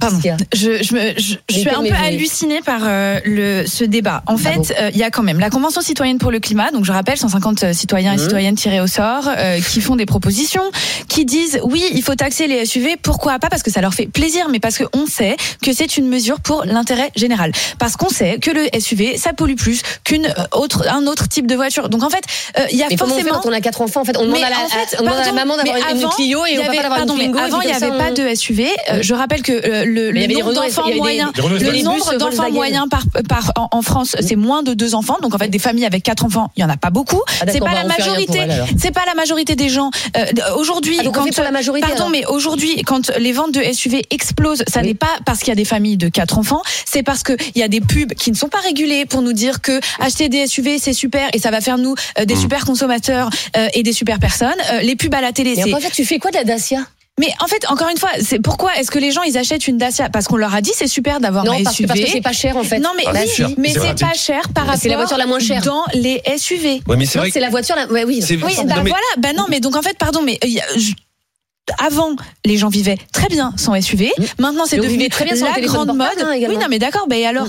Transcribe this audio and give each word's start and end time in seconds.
Pardon. 0.00 0.18
Je, 0.52 0.82
je, 0.82 0.94
me, 0.94 1.12
je, 1.18 1.36
je 1.48 1.58
suis 1.58 1.68
un 1.70 1.82
peu 1.82 1.94
hallucinée 1.94 2.60
par 2.62 2.80
euh, 2.82 3.20
le, 3.24 3.64
ce 3.66 3.84
débat. 3.84 4.22
En 4.26 4.34
Ah 4.34 4.38
fait, 4.38 4.56
bon 4.56 4.64
euh, 4.78 4.90
il 4.92 4.98
y 4.98 5.02
a 5.04 5.10
quand 5.10 5.22
même 5.22 5.38
la 5.38 5.50
Convention 5.50 5.80
citoyenne 5.80 6.18
pour 6.18 6.30
le 6.32 6.40
climat, 6.40 6.70
donc 6.72 6.84
je 6.84 6.92
rappelle 6.92 7.16
150 7.16 7.72
citoyens 7.72 8.12
et 8.12 8.16
Mhm. 8.16 8.22
citoyennes 8.22 8.54
tirés 8.56 8.80
au 8.80 8.86
sort, 8.86 9.28
euh, 9.28 9.60
qui 9.60 9.80
font 9.80 9.96
des 9.96 10.04
propositions, 10.06 10.64
qui 11.08 11.24
disent 11.24 11.60
oui, 11.62 11.84
il 11.94 12.02
faut 12.02 12.14
taxer 12.16 12.46
les 12.48 12.66
SUV. 12.66 12.96
Pourquoi 13.00 13.38
pas? 13.38 13.48
Parce 13.48 13.62
que 13.62 13.70
ça 13.70 13.80
leur 13.80 13.94
fait 13.94 14.06
plaisir, 14.06 14.48
mais 14.50 14.58
parce 14.60 14.78
qu'on 14.78 15.06
sait 15.06 15.36
que 15.62 15.72
c'est 15.72 15.96
une 15.96 16.08
mesure 16.08 16.40
pour 16.40 16.64
l'intérêt 16.64 17.10
général. 17.16 17.52
Parce 17.78 17.96
qu'on 17.96 18.08
sait 18.08 18.38
que 18.40 18.50
le 18.50 18.66
SUV, 18.80 19.16
ça 19.16 19.32
pollue 19.32 19.54
plus 19.54 19.82
qu'une 20.02 20.26
euh, 20.26 20.42
autre, 20.52 20.86
un 20.90 21.06
autre 21.06 21.28
type 21.28 21.46
de 21.46 21.54
voiture. 21.54 21.88
Donc 21.88 22.02
en 22.02 22.10
fait, 22.10 22.24
euh, 22.58 22.66
il 22.72 22.76
y 22.78 22.82
a 22.82 22.86
Mais 22.90 22.96
comment 22.96 23.14
on 23.14 23.16
fait 23.16 23.22
forcément 23.22 23.40
quand 23.42 23.48
on 23.48 23.52
a 23.52 23.60
quatre 23.60 23.80
enfants? 23.80 24.00
En 24.00 24.04
fait, 24.04 24.16
on 24.18 24.24
demande 24.26 24.42
à 24.42 24.50
la, 24.50 24.56
en 24.58 24.68
fait, 24.68 24.96
on 24.98 25.02
demande 25.02 25.14
à 25.14 25.18
la 25.20 25.24
pardon, 25.26 25.36
maman 25.38 25.56
d'avoir 25.56 25.76
une, 25.92 26.00
une 26.02 26.08
Clio 26.08 26.44
et 26.46 26.58
au 26.58 26.62
une 26.62 26.80
pardon, 26.82 27.14
mais 27.14 27.24
Twingo. 27.24 27.38
Avant, 27.38 27.60
il 27.60 27.68
n'y 27.68 27.72
avait 27.72 27.96
pas 27.96 28.10
de 28.10 28.34
SUV. 28.34 28.66
Euh, 28.90 28.98
je 29.00 29.14
rappelle 29.14 29.42
que 29.42 29.52
euh, 29.52 29.83
le, 29.84 30.12
nombre 30.26 30.52
d'enfants 30.52 30.94
moyens, 30.94 31.30
le 31.36 31.82
nombre 31.82 32.10
bus 32.10 32.18
d'enfants 32.18 32.50
moyens 32.50 32.88
par, 32.88 33.04
par 33.28 33.52
en, 33.56 33.68
en 33.78 33.82
France, 33.82 34.16
c'est 34.20 34.36
moins 34.36 34.62
de 34.62 34.74
deux 34.74 34.94
enfants. 34.94 35.18
Donc 35.22 35.34
en 35.34 35.38
fait, 35.38 35.48
des 35.48 35.58
familles 35.58 35.86
avec 35.86 36.02
quatre 36.02 36.24
enfants, 36.24 36.50
il 36.56 36.60
y 36.60 36.64
en 36.64 36.68
a 36.68 36.76
pas 36.76 36.90
beaucoup. 36.90 37.20
Ah, 37.40 37.44
c'est 37.50 37.58
pas 37.58 37.66
bah, 37.66 37.74
la 37.74 37.84
majorité. 37.84 38.40
C'est 38.78 38.90
pas 38.92 39.04
la 39.06 39.14
majorité 39.14 39.56
des 39.56 39.68
gens. 39.68 39.90
Euh, 40.16 40.24
aujourd'hui, 40.56 40.96
Ah, 41.00 41.04
donc 41.04 41.16
on 41.16 41.20
quand 41.20 41.24
fait 41.26 41.32
pour 41.34 41.44
la 41.44 41.50
majorité, 41.50 41.86
Pardon, 41.86 42.04
alors. 42.04 42.10
mais 42.10 42.26
aujourd'hui, 42.26 42.82
quand 42.82 43.10
les 43.18 43.32
ventes 43.32 43.52
de 43.52 43.62
SUV 43.72 44.02
explosent, 44.10 44.64
ça 44.68 44.80
Oui. 44.80 44.88
n'est 44.88 44.94
pas 44.94 45.18
parce 45.24 45.40
qu'il 45.40 45.48
y 45.48 45.52
a 45.52 45.56
des 45.56 45.64
familles 45.64 45.96
de 45.96 46.08
quatre 46.08 46.38
enfants, 46.38 46.62
c'est 46.86 47.02
parce 47.02 47.22
que 47.22 47.32
il 47.54 47.60
y 47.60 47.62
a 47.62 47.68
des 47.68 47.80
pubs 47.80 48.14
qui 48.14 48.30
ne 48.30 48.36
sont 48.36 48.48
pas 48.48 48.60
régulées 48.60 49.06
pour 49.06 49.22
nous 49.22 49.32
dire 49.32 49.60
que 49.60 49.80
acheter 50.00 50.28
des 50.28 50.46
SUV 50.46 50.78
c'est 50.78 50.92
super 50.92 51.28
et 51.32 51.38
ça 51.38 51.50
va 51.50 51.60
faire 51.60 51.78
nous 51.78 51.94
euh, 52.18 52.24
des 52.24 52.36
super 52.36 52.64
consommateurs 52.64 53.30
euh, 53.56 53.68
et 53.74 53.82
des 53.82 53.92
super 53.92 54.18
personnes. 54.18 54.54
Euh, 54.72 54.80
les 54.80 54.96
pubs 54.96 55.14
à 55.14 55.20
la 55.20 55.32
télé, 55.32 55.50
Et 55.52 55.54
c'est 55.62 55.74
en 55.74 55.78
fait, 55.80 55.90
tu 55.90 56.04
fais 56.04 56.18
quoi 56.18 56.30
de 56.30 56.36
la 56.36 56.44
Dacia? 56.44 56.78
Mais 57.20 57.28
en 57.40 57.46
fait, 57.46 57.64
encore 57.70 57.88
une 57.88 57.96
fois, 57.96 58.10
c'est 58.20 58.40
pourquoi 58.40 58.74
est-ce 58.76 58.90
que 58.90 58.98
les 58.98 59.12
gens 59.12 59.22
ils 59.22 59.38
achètent 59.38 59.68
une 59.68 59.78
Dacia? 59.78 60.08
Parce 60.10 60.26
qu'on 60.26 60.36
leur 60.36 60.54
a 60.54 60.60
dit 60.60 60.72
c'est 60.74 60.88
super 60.88 61.20
d'avoir 61.20 61.44
Non, 61.44 61.52
un 61.52 61.62
parce 61.62 61.76
SUV. 61.76 61.86
parce 61.86 62.00
que 62.00 62.06
c'est 62.08 62.20
pas 62.20 62.32
cher 62.32 62.56
en 62.56 62.64
fait. 62.64 62.78
non 62.80 62.90
mais 62.96 63.04
Ah, 63.06 63.12
oui, 63.14 63.28
cher, 63.28 63.50
mais 63.56 63.72
c'est 63.72 63.98
pas 64.00 64.14
cher 64.14 64.48
par 64.54 64.64
rapport 64.66 64.80
C'est 64.82 64.88
la 64.88 64.96
voiture 64.96 65.16
la 65.16 65.26
moins 65.26 65.38
chère. 65.38 65.62
dans 65.62 65.84
les 65.94 66.20
SUV. 66.36 66.82
Ouais, 66.88 66.96
mais 66.96 67.06
c'est 67.06 67.18
Non, 67.18 67.22
vrai 67.22 67.30
c'est 67.32 67.40
la 67.40 67.50
voiture 67.50 67.76
la. 67.76 67.86
Ouais, 67.86 68.04
oui. 68.04 68.20
C'est- 68.20 68.34
Oui, 68.34 68.54
Non, 68.58 68.64
bah 68.64 68.74
mais- 68.82 68.90
voilà, 68.90 69.04
bah 69.18 69.32
non, 69.32 69.44
mais 69.48 69.60
donc 69.60 69.76
en 69.76 69.82
fait, 69.82 69.96
pardon, 69.96 70.22
mais 70.22 70.38
euh, 70.44 70.48
je- 70.76 70.92
avant, 71.78 72.10
les 72.44 72.56
gens 72.58 72.68
vivaient 72.68 72.98
très 73.12 73.28
bien 73.28 73.52
sans 73.56 73.74
SUV. 73.80 74.10
Maintenant, 74.38 74.66
c'est 74.66 74.76
devenu 74.76 75.08
très 75.08 75.24
bien 75.24 75.36
sans 75.36 75.46
la 75.46 75.52
téléphone 75.54 75.84
grande 75.86 75.96
mode. 75.96 76.08
hein, 76.20 76.30
oui, 76.48 76.56
non, 76.58 76.66
mais 76.68 76.78
d'accord, 76.78 77.06
bah 77.08 77.16
et 77.16 77.26
alors? 77.26 77.46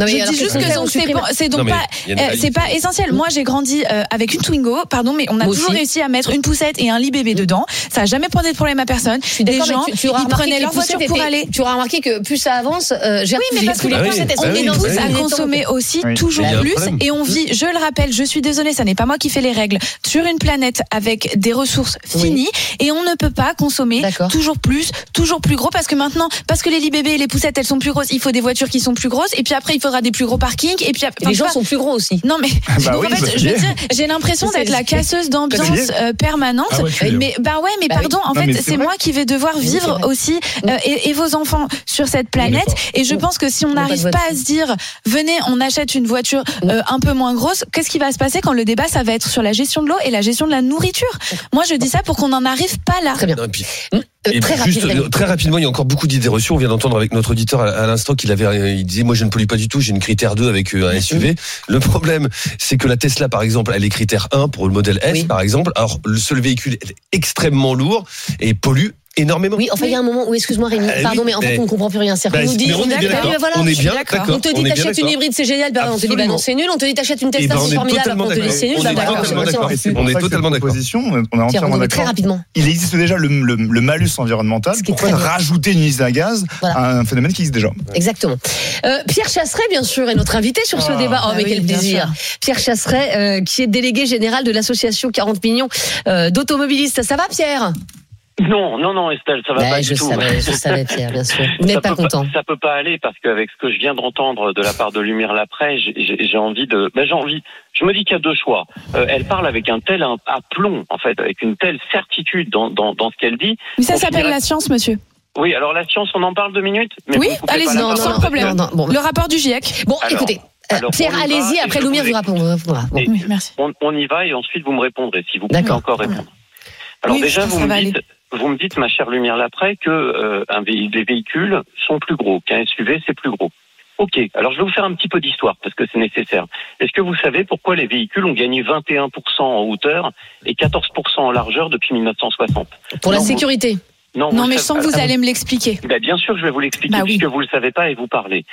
Non, 0.00 0.08
Je 0.08 0.16
alors, 0.16 0.30
dis 0.32 0.36
juste 0.38 0.54
que 0.54 0.60
c'est 0.88 1.12
pas- 1.12 1.22
c'est 1.32 1.48
donc 1.48 1.58
Non, 1.60 1.64
mais 1.66 1.70
pas, 1.70 1.78
il 2.04 2.08
y 2.08 2.10
a 2.10 2.14
une 2.14 2.18
réalité. 2.18 2.40
c'est 2.46 2.50
pas 2.52 2.72
essentiel. 2.72 3.12
Moi, 3.12 3.28
j'ai 3.30 3.44
grandi 3.44 3.84
euh, 3.88 4.02
avec 4.10 4.34
une 4.34 4.40
Twingo, 4.40 4.76
pardon, 4.90 5.12
mais 5.12 5.26
on 5.30 5.38
a 5.38 5.44
Moi 5.44 5.54
toujours 5.54 5.68
aussi. 5.68 5.76
réussi 5.76 6.00
à 6.02 6.08
mettre 6.08 6.30
une 6.30 6.42
poussette 6.42 6.80
et 6.80 6.90
un 6.90 6.98
lit 6.98 7.12
bébé 7.12 7.34
dedans. 7.36 7.64
Ça 7.92 8.00
a 8.00 8.04
jamais 8.04 8.28
posé 8.28 8.50
de 8.50 8.56
problème 8.56 8.80
à 8.80 8.86
personne. 8.86 9.20
Je 9.22 9.28
suis 9.28 9.44
Les 9.44 9.52
d'accord, 9.52 9.68
mais 9.68 9.72
gens, 9.74 9.84
tu, 9.84 9.92
tu 9.92 10.06
ils 10.08 10.10
remarqué 10.10 10.32
prenaient 10.32 10.58
leur 10.58 10.72
voiture 10.72 10.98
pour 11.06 11.20
aller. 11.22 11.46
Tu 11.52 11.60
auras 11.60 11.74
remarqué 11.74 12.00
que 12.00 12.18
plus 12.22 12.38
ça 12.38 12.54
avance, 12.54 12.90
euh, 12.90 13.22
j'ai 13.24 13.36
Oui, 13.36 13.44
mais 13.60 13.66
parce 13.66 13.78
que 13.82 13.86
les 13.86 13.94
poussettes, 13.96 14.32
elles 14.32 14.36
sont 14.36 14.80
on 14.80 15.14
à 15.16 15.16
consommer 15.20 15.64
aussi 15.66 16.00
Oui. 16.04 16.14
toujours 16.14 16.44
plus 16.60 16.74
et 17.00 17.12
on 17.12 17.22
vit, 17.22 17.54
je 17.54 17.66
le 17.66 17.78
rappelle, 17.78 18.12
je 18.12 18.24
suis 18.24 18.42
désolée, 18.42 18.72
ça 18.72 18.82
n'est 18.82 18.96
pas 18.96 19.06
moi 19.06 19.16
qui 19.16 19.30
fais 19.30 19.42
les 19.42 19.52
règles, 19.52 19.78
sur 20.04 20.24
une 20.26 20.38
planète 20.38 20.82
avec 20.90 21.38
des 21.38 21.52
ressources 21.52 21.98
finies 22.04 22.50
et 22.80 22.90
on 22.90 23.04
ne 23.04 23.14
peut 23.14 23.30
pas 23.30 23.54
consommer 23.56 24.02
toujours 24.28 24.58
plus, 24.58 24.90
toujours 25.12 25.40
plus 25.40 25.54
gros 25.54 25.70
parce 25.70 25.86
que 25.86 25.94
maintenant, 25.94 26.28
parce 26.48 26.62
que 26.62 26.70
les 26.70 26.80
lits 26.80 26.90
bébés 26.90 27.12
et 27.12 27.18
les 27.18 27.28
poussettes 27.28 27.56
elles 27.58 27.64
sont 27.64 27.78
plus 27.78 27.92
grosses, 27.92 28.10
il 28.10 28.18
faut 28.18 28.32
des 28.32 28.40
voitures 28.40 28.68
qui 28.68 28.80
sont 28.80 28.94
plus 28.94 29.08
grosses 29.08 29.34
et 29.38 29.44
puis 29.44 29.54
après 29.54 29.74
il 29.76 29.80
faudra 29.84 30.00
des 30.00 30.10
plus 30.10 30.26
gros 30.26 30.38
parkings 30.38 30.82
et 30.84 30.92
puis 30.92 31.04
après- 31.04 31.24
Et 31.24 31.28
les 31.28 31.34
gens 31.34 31.48
sont 31.48 31.62
plus 31.62 31.76
gros 31.78 31.92
aussi. 31.92 32.20
non 32.24 32.36
mais 32.40 32.48
Bah 32.84 32.92
donc, 32.92 33.02
oui, 33.02 33.06
en 33.12 33.16
fait, 33.16 33.22
bah, 33.22 33.28
je 33.36 33.48
veux 33.48 33.54
c'est 33.54 33.58
dire, 33.60 33.74
j'ai 33.92 34.06
l'impression 34.06 34.50
d'être 34.50 34.70
la 34.70 34.82
casseuse 34.82 35.30
d'ambiance 35.30 35.90
euh, 36.00 36.12
permanente. 36.12 36.66
Ah 36.72 36.82
ouais, 36.82 37.10
mais 37.12 37.34
bah 37.40 37.60
ouais, 37.62 37.70
mais 37.80 37.88
Bah 37.88 37.96
oui. 38.00 38.08
pardon, 38.08 38.18
en 38.24 38.34
Non, 38.34 38.42
fait, 38.42 38.52
c'est 38.62 38.76
moi 38.76 38.94
qui 38.98 39.12
vais 39.12 39.24
devoir 39.26 39.56
vivre 39.58 40.00
aussi 40.06 40.38
euh, 40.66 40.76
et, 40.84 41.10
et 41.10 41.12
vos 41.12 41.34
enfants 41.34 41.68
sur 41.86 42.08
cette 42.08 42.30
planète. 42.30 42.66
Et 42.94 43.04
je 43.04 43.14
pense 43.14 43.38
que 43.38 43.48
si 43.50 43.64
on 43.66 43.74
n'arrive 43.74 44.10
pas 44.10 44.22
à 44.30 44.34
se 44.34 44.42
dire, 44.44 44.74
venez, 45.06 45.36
on 45.48 45.60
achète 45.60 45.94
une 45.94 46.06
voiture 46.06 46.42
euh, 46.64 46.80
un 46.88 46.98
peu 47.00 47.12
moins 47.12 47.34
grosse, 47.34 47.64
qu'est-ce 47.72 47.90
qui 47.90 47.98
va 47.98 48.10
se 48.12 48.18
passer 48.18 48.40
quand 48.40 48.52
le 48.52 48.64
débat 48.64 48.88
ça 48.88 49.02
va 49.02 49.12
être 49.12 49.28
sur 49.28 49.42
la 49.42 49.52
gestion 49.52 49.82
de 49.82 49.88
l'eau 49.88 49.96
et 50.04 50.10
la 50.10 50.20
gestion 50.22 50.46
de 50.46 50.50
la 50.52 50.62
nourriture? 50.62 51.18
Moi, 51.52 51.64
je 51.68 51.74
dis 51.74 51.88
ça 51.88 52.02
pour 52.02 52.16
qu'on 52.16 52.28
n'en 52.28 52.44
arrive 52.44 52.78
pas 52.80 53.00
là. 53.04 53.12
Très 53.14 53.26
bien. 53.26 53.36
Et 54.26 54.28
Euh, 54.28 54.32
Et 54.36 54.40
très 54.40 54.54
rapide. 54.54 54.84
euh, 54.84 55.08
très 55.08 55.24
rapidement, 55.24 55.58
il 55.58 55.62
y 55.62 55.64
a 55.64 55.68
encore 55.68 55.84
beaucoup 55.84 56.06
d'idées 56.06 56.28
reçues. 56.28 56.52
On 56.52 56.56
vient 56.56 56.68
d'entendre 56.68 56.96
avec 56.96 57.12
notre 57.12 57.30
auditeur 57.32 57.60
à, 57.60 57.68
à 57.68 57.86
l'instant 57.86 58.14
qu'il 58.14 58.32
avait, 58.32 58.46
euh, 58.46 58.70
il 58.72 58.84
disait, 58.86 59.02
moi, 59.02 59.14
je 59.14 59.24
ne 59.24 59.30
pollue 59.30 59.46
pas 59.46 59.56
du 59.56 59.68
tout. 59.68 59.80
J'ai 59.80 59.90
une 59.90 59.98
critère 59.98 60.34
2 60.34 60.48
avec 60.48 60.74
un 60.74 61.00
SUV. 61.00 61.34
Le 61.68 61.80
problème, 61.80 62.28
c'est 62.58 62.76
que 62.76 62.88
la 62.88 62.96
Tesla, 62.96 63.28
par 63.28 63.42
exemple, 63.42 63.72
elle 63.74 63.84
est 63.84 63.88
critère 63.90 64.28
1 64.32 64.48
pour 64.48 64.66
le 64.66 64.72
modèle 64.72 64.98
S, 65.02 65.12
Oui. 65.12 65.24
par 65.24 65.40
exemple. 65.40 65.72
Alors, 65.76 66.00
le 66.04 66.16
seul 66.18 66.40
véhicule 66.40 66.74
est 66.74 66.94
extrêmement 67.12 67.74
lourd 67.74 68.04
et 68.40 68.54
pollue 68.54 68.90
énormément. 69.16 69.56
Oui, 69.56 69.68
enfin, 69.72 69.86
il 69.86 69.92
y 69.92 69.94
a 69.94 69.98
un 69.98 70.02
moment 70.02 70.28
où, 70.28 70.34
excuse-moi 70.34 70.68
Rémi, 70.68 70.86
Ah, 70.88 71.02
pardon, 71.02 71.20
oui, 71.20 71.26
mais 71.26 71.34
en 71.34 71.40
fait, 71.40 71.58
on 71.58 71.62
ne 71.62 71.68
comprend 71.68 71.90
plus 71.90 71.98
rien. 71.98 72.16
C'est-à-dire 72.16 72.40
Bah, 72.40 72.46
qu'on 72.46 72.52
nous 72.52 72.56
dit, 72.58 72.66
mais 72.68 72.74
on 72.74 72.84
est 72.84 72.98
bien 72.98 73.10
Bah, 73.10 73.16
d'accord. 73.22 73.32
voilà, 73.38 73.56
On 73.58 73.66
est 73.66 73.78
bien. 73.78 73.92
On 74.28 74.38
te 74.40 74.48
On 74.48 74.62
dit, 74.62 74.68
t'achètes 74.68 74.98
une 74.98 75.08
hybride, 75.08 75.32
c'est 75.34 75.44
génial, 75.44 75.72
bah, 75.72 75.90
on 75.92 75.98
te 75.98 76.06
dit, 76.06 76.16
bah 76.16 76.26
non, 76.26 76.38
c'est 76.38 76.54
nul. 76.54 76.66
On 76.72 76.76
te 76.76 76.84
dit, 76.84 76.94
t'achètes 76.94 77.22
une 77.22 77.28
Eh 77.28 77.38
Tesla, 77.38 77.54
ben, 77.54 77.60
on 77.60 77.66
c'est 77.66 77.72
est 77.72 77.74
formidable, 77.76 78.02
totalement 78.02 78.24
on 78.24 78.28
te 78.28 78.40
dit, 78.40 78.50
c'est 78.50 78.66
nul, 78.68 78.76
On 78.78 78.82
bah 78.82 78.90
est 78.90 78.94
d'accord. 78.94 79.22
totalement 79.22 79.40
c'est 79.44 79.52
d'accord. 79.52 79.64
On 79.66 80.08
est 80.08 80.14
on 81.32 81.38
entièrement 81.40 81.76
on 81.76 81.78
d'accord. 81.78 82.06
rapidement. 82.06 82.40
Il 82.54 82.68
existe 82.68 82.96
déjà 82.96 83.16
le, 83.16 83.80
malus 83.80 84.10
environnemental. 84.18 84.76
Pourquoi 84.84 85.10
rajouter 85.14 85.72
une 85.72 85.84
usine 85.84 86.02
à 86.02 86.12
gaz 86.12 86.44
à 86.62 86.98
un 86.98 87.04
phénomène 87.04 87.32
qui 87.32 87.42
existe 87.42 87.54
déjà 87.54 87.70
Exactement. 87.94 88.36
Euh, 88.84 88.98
Pierre 89.08 89.28
Chasseret, 89.28 89.62
bien 89.70 89.82
sûr, 89.82 90.08
est 90.08 90.14
notre 90.14 90.36
invité 90.36 90.60
sur 90.64 90.82
ce 90.82 90.92
Ah. 90.92 90.96
débat. 90.96 91.20
Oh, 91.24 91.28
Ah 91.32 91.34
mais 91.36 91.44
quel 91.44 91.62
plaisir. 91.64 92.12
Pierre 92.40 92.58
Chasseret, 92.58 93.16
euh, 93.16 93.40
qui 93.42 93.62
est 93.62 93.66
délégué 93.66 94.06
général 94.06 94.44
de 94.44 94.50
l'association 94.50 95.10
40 95.10 95.42
millions 95.44 95.68
euh, 96.08 96.30
d'automobilistes. 96.30 97.02
Ça 97.02 97.16
va, 97.16 97.24
Pierre? 97.30 97.72
Non, 98.40 98.78
non, 98.78 98.92
non, 98.94 99.12
Estelle, 99.12 99.42
ça 99.46 99.52
va 99.52 99.60
pas 99.60 99.80
Je 99.80 99.92
du 99.92 99.98
tout. 99.98 100.08
savais, 100.08 100.34
je 100.40 100.50
savais, 100.50 100.84
Pierre, 100.84 101.12
bien 101.12 101.22
sûr. 101.22 101.44
Vous 101.60 101.66
n'êtes 101.66 101.80
pas 101.80 101.90
peut 101.90 101.94
content. 101.96 102.26
Ça 102.32 102.42
peut 102.42 102.56
pas 102.56 102.74
aller 102.74 102.98
parce 102.98 103.14
qu'avec 103.22 103.48
ce 103.50 103.56
que 103.58 103.72
je 103.72 103.78
viens 103.78 103.94
d'entendre 103.94 104.52
de 104.52 104.60
la 104.60 104.72
part 104.72 104.90
de 104.90 104.98
Lumière 105.00 105.32
Laprès, 105.34 105.78
j'ai- 105.78 106.36
envie 106.36 106.66
de. 106.66 106.90
Ben, 106.96 107.06
j'ai 107.06 107.12
envie. 107.12 107.42
Je 107.72 107.84
me 107.84 107.92
dis 107.92 108.04
qu'il 108.04 108.14
y 108.14 108.16
a 108.16 108.18
deux 108.18 108.34
choix. 108.34 108.64
Euh, 108.96 109.06
elle 109.08 109.24
parle 109.24 109.46
avec 109.46 109.68
un 109.68 109.78
tel 109.78 110.04
aplomb, 110.26 110.84
en 110.90 110.98
fait, 110.98 111.18
avec 111.20 111.42
une 111.42 111.56
telle 111.56 111.78
certitude 111.92 112.50
dans, 112.50 112.70
dans, 112.70 112.92
dans 112.94 113.10
ce 113.12 113.16
qu'elle 113.18 113.36
dit. 113.38 113.56
Mais 113.78 113.84
ça 113.84 113.96
s'appelle 113.96 114.28
la 114.28 114.40
science, 114.40 114.68
monsieur. 114.68 114.98
Oui, 115.38 115.54
alors 115.54 115.72
la 115.72 115.84
science, 115.84 116.08
on 116.14 116.22
en 116.24 116.34
parle 116.34 116.52
deux 116.52 116.60
minutes. 116.60 116.92
Mais 117.06 117.18
Oui, 117.18 117.28
allez-y, 117.48 117.76
non, 117.76 117.94
sans 117.94 118.18
problème. 118.20 118.50
que- 118.50 118.54
Non, 118.56 118.64
non, 118.66 118.70
bon. 118.74 118.86
Le 118.88 118.98
rapport 118.98 119.28
du 119.28 119.38
GIEC. 119.38 119.84
Bon, 119.86 119.96
Alors, 119.98 120.12
écoutez, 120.12 120.40
euh, 120.72 120.76
alors, 120.76 120.90
Pierre, 120.90 121.14
allez-y. 121.22 121.60
Après, 121.60 121.80
Lumière 121.80 122.02
vous 122.04 122.10
vous 122.10 122.44
répondra. 122.44 122.82
Bon. 122.90 122.96
Oui, 122.96 123.22
merci. 123.28 123.52
on, 123.58 123.72
on 123.80 123.96
y 123.96 124.06
va 124.06 124.26
et 124.26 124.34
ensuite 124.34 124.64
vous 124.64 124.72
me 124.72 124.80
répondrez 124.80 125.24
si 125.30 125.38
vous 125.38 125.46
pouvez 125.46 125.70
encore 125.70 125.98
répondre. 126.00 126.24
Alors 127.02 127.16
Oui, 127.16 127.22
déjà 127.22 127.44
vous 127.46 127.58
me 127.60 127.70
aller. 127.70 127.92
dites, 127.92 128.02
vous 128.36 128.48
me 128.48 128.56
dites 128.56 128.76
ma 128.76 128.88
chère 128.88 129.10
lumière 129.10 129.36
l'après 129.36 129.76
que 129.76 129.90
euh, 129.90 130.44
un 130.48 130.62
les 130.62 131.04
véhicules 131.04 131.62
sont 131.86 131.98
plus 131.98 132.16
gros 132.16 132.40
qu'un 132.40 132.64
SUV 132.64 133.02
c'est 133.06 133.14
plus 133.14 133.30
gros. 133.30 133.50
Ok, 133.98 134.18
alors 134.34 134.52
je 134.52 134.58
vais 134.58 134.64
vous 134.64 134.72
faire 134.72 134.84
un 134.84 134.94
petit 134.94 135.08
peu 135.08 135.20
d'histoire 135.20 135.56
parce 135.62 135.74
que 135.74 135.84
c'est 135.90 135.98
nécessaire. 135.98 136.46
Est-ce 136.80 136.90
que 136.90 137.00
vous 137.00 137.14
savez 137.14 137.44
pourquoi 137.44 137.76
les 137.76 137.86
véhicules 137.86 138.24
ont 138.24 138.32
gagné 138.32 138.62
21% 138.62 139.10
en 139.42 139.62
hauteur 139.62 140.10
et 140.44 140.54
14% 140.54 140.80
en 141.18 141.30
largeur 141.30 141.70
depuis 141.70 141.94
1960 141.94 142.68
Pour 143.00 143.12
la 143.12 143.20
sécurité. 143.20 143.76
Non, 144.16 144.46
mais 144.46 144.58
sens 144.58 144.78
que 144.78 144.84
vous 144.84 144.98
allez 144.98 145.16
me 145.18 145.24
l'expliquer. 145.24 145.78
ben, 145.86 145.98
bien 146.00 146.16
sûr, 146.16 146.36
je 146.36 146.42
vais 146.44 146.50
vous 146.50 146.60
l'expliquer 146.60 146.92
Bah 146.96 147.02
oui. 147.04 147.18
puisque 147.18 147.30
vous 147.32 147.40
le 147.40 147.46
savez 147.48 147.72
pas 147.72 147.90
et 147.90 147.94
vous 147.94 148.06
parlez. 148.06 148.44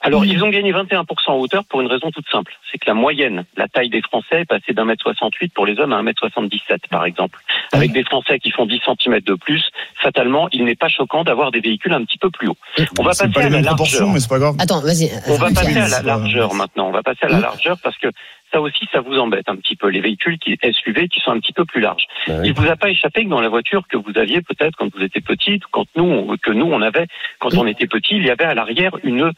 Alors, 0.00 0.24
ils 0.24 0.42
ont 0.42 0.48
gagné 0.48 0.72
21% 0.72 1.04
en 1.28 1.34
hauteur 1.36 1.64
pour 1.64 1.80
une 1.82 1.88
raison 1.88 2.10
toute 2.10 2.28
simple. 2.30 2.54
C'est 2.70 2.78
que 2.78 2.86
la 2.86 2.94
moyenne, 2.94 3.44
la 3.56 3.68
taille 3.68 3.90
des 3.90 4.00
Français 4.02 4.40
est 4.40 4.44
passée 4.46 4.72
d'un 4.72 4.84
mètre 4.86 5.02
68 5.02 5.52
pour 5.52 5.66
les 5.66 5.78
hommes 5.78 5.92
à 5.92 5.96
un 5.96 6.02
mètre 6.02 6.20
77, 6.20 6.86
par 6.88 7.04
exemple. 7.04 7.38
Avec 7.72 7.92
des 7.92 8.04
Français 8.04 8.38
qui 8.38 8.50
font 8.50 8.64
10 8.66 8.80
cm 8.84 9.20
de 9.20 9.34
plus, 9.34 9.62
fatalement, 10.02 10.48
il 10.52 10.64
n'est 10.64 10.74
pas 10.74 10.88
choquant 10.88 11.22
d'avoir 11.24 11.50
des 11.50 11.60
véhicules 11.60 11.92
un 11.92 12.04
petit 12.04 12.18
peu 12.18 12.30
plus 12.30 12.48
hauts. 12.48 12.56
On 12.98 13.02
va 13.02 13.10
passer 13.10 13.28
pas 13.28 13.40
à 13.40 13.42
la 13.44 13.50
largeur. 13.50 13.66
proportions, 13.74 14.08
mais 14.10 14.20
c'est 14.20 14.28
pas 14.28 14.38
grave. 14.38 14.56
Attends, 14.58 14.80
vas-y. 14.80 15.10
On 15.28 15.34
va 15.36 15.50
passer 15.50 15.76
à 15.76 15.88
la 15.88 16.02
largeur 16.02 16.54
maintenant. 16.54 16.88
On 16.88 16.92
va 16.92 17.02
passer 17.02 17.24
à 17.24 17.28
la 17.28 17.40
largeur 17.40 17.76
parce 17.82 17.98
que 17.98 18.08
ça 18.52 18.60
aussi, 18.60 18.86
ça 18.92 19.00
vous 19.00 19.18
embête 19.18 19.48
un 19.48 19.56
petit 19.56 19.76
peu. 19.76 19.88
Les 19.88 20.00
véhicules 20.00 20.38
qui 20.38 20.58
SUV 20.62 21.08
qui 21.08 21.20
sont 21.20 21.30
un 21.32 21.40
petit 21.40 21.52
peu 21.52 21.64
plus 21.64 21.80
larges. 21.80 22.06
Bah 22.26 22.34
oui. 22.40 22.48
Il 22.48 22.52
vous 22.54 22.66
a 22.68 22.76
pas 22.76 22.90
échappé 22.90 23.24
que 23.24 23.28
dans 23.30 23.40
la 23.40 23.48
voiture 23.48 23.82
que 23.88 23.96
vous 23.96 24.12
aviez 24.16 24.42
peut-être 24.42 24.76
quand 24.76 24.92
vous 24.94 25.02
étiez 25.02 25.20
petite, 25.20 25.62
quand 25.70 25.86
nous, 25.96 26.36
que 26.42 26.50
nous 26.50 26.66
on 26.66 26.82
avait 26.82 27.06
quand 27.38 27.54
on 27.56 27.66
était 27.66 27.86
petit, 27.86 28.16
il 28.16 28.24
y 28.24 28.30
avait 28.30 28.44
à 28.44 28.54
l'arrière 28.54 28.92
une 29.04 29.32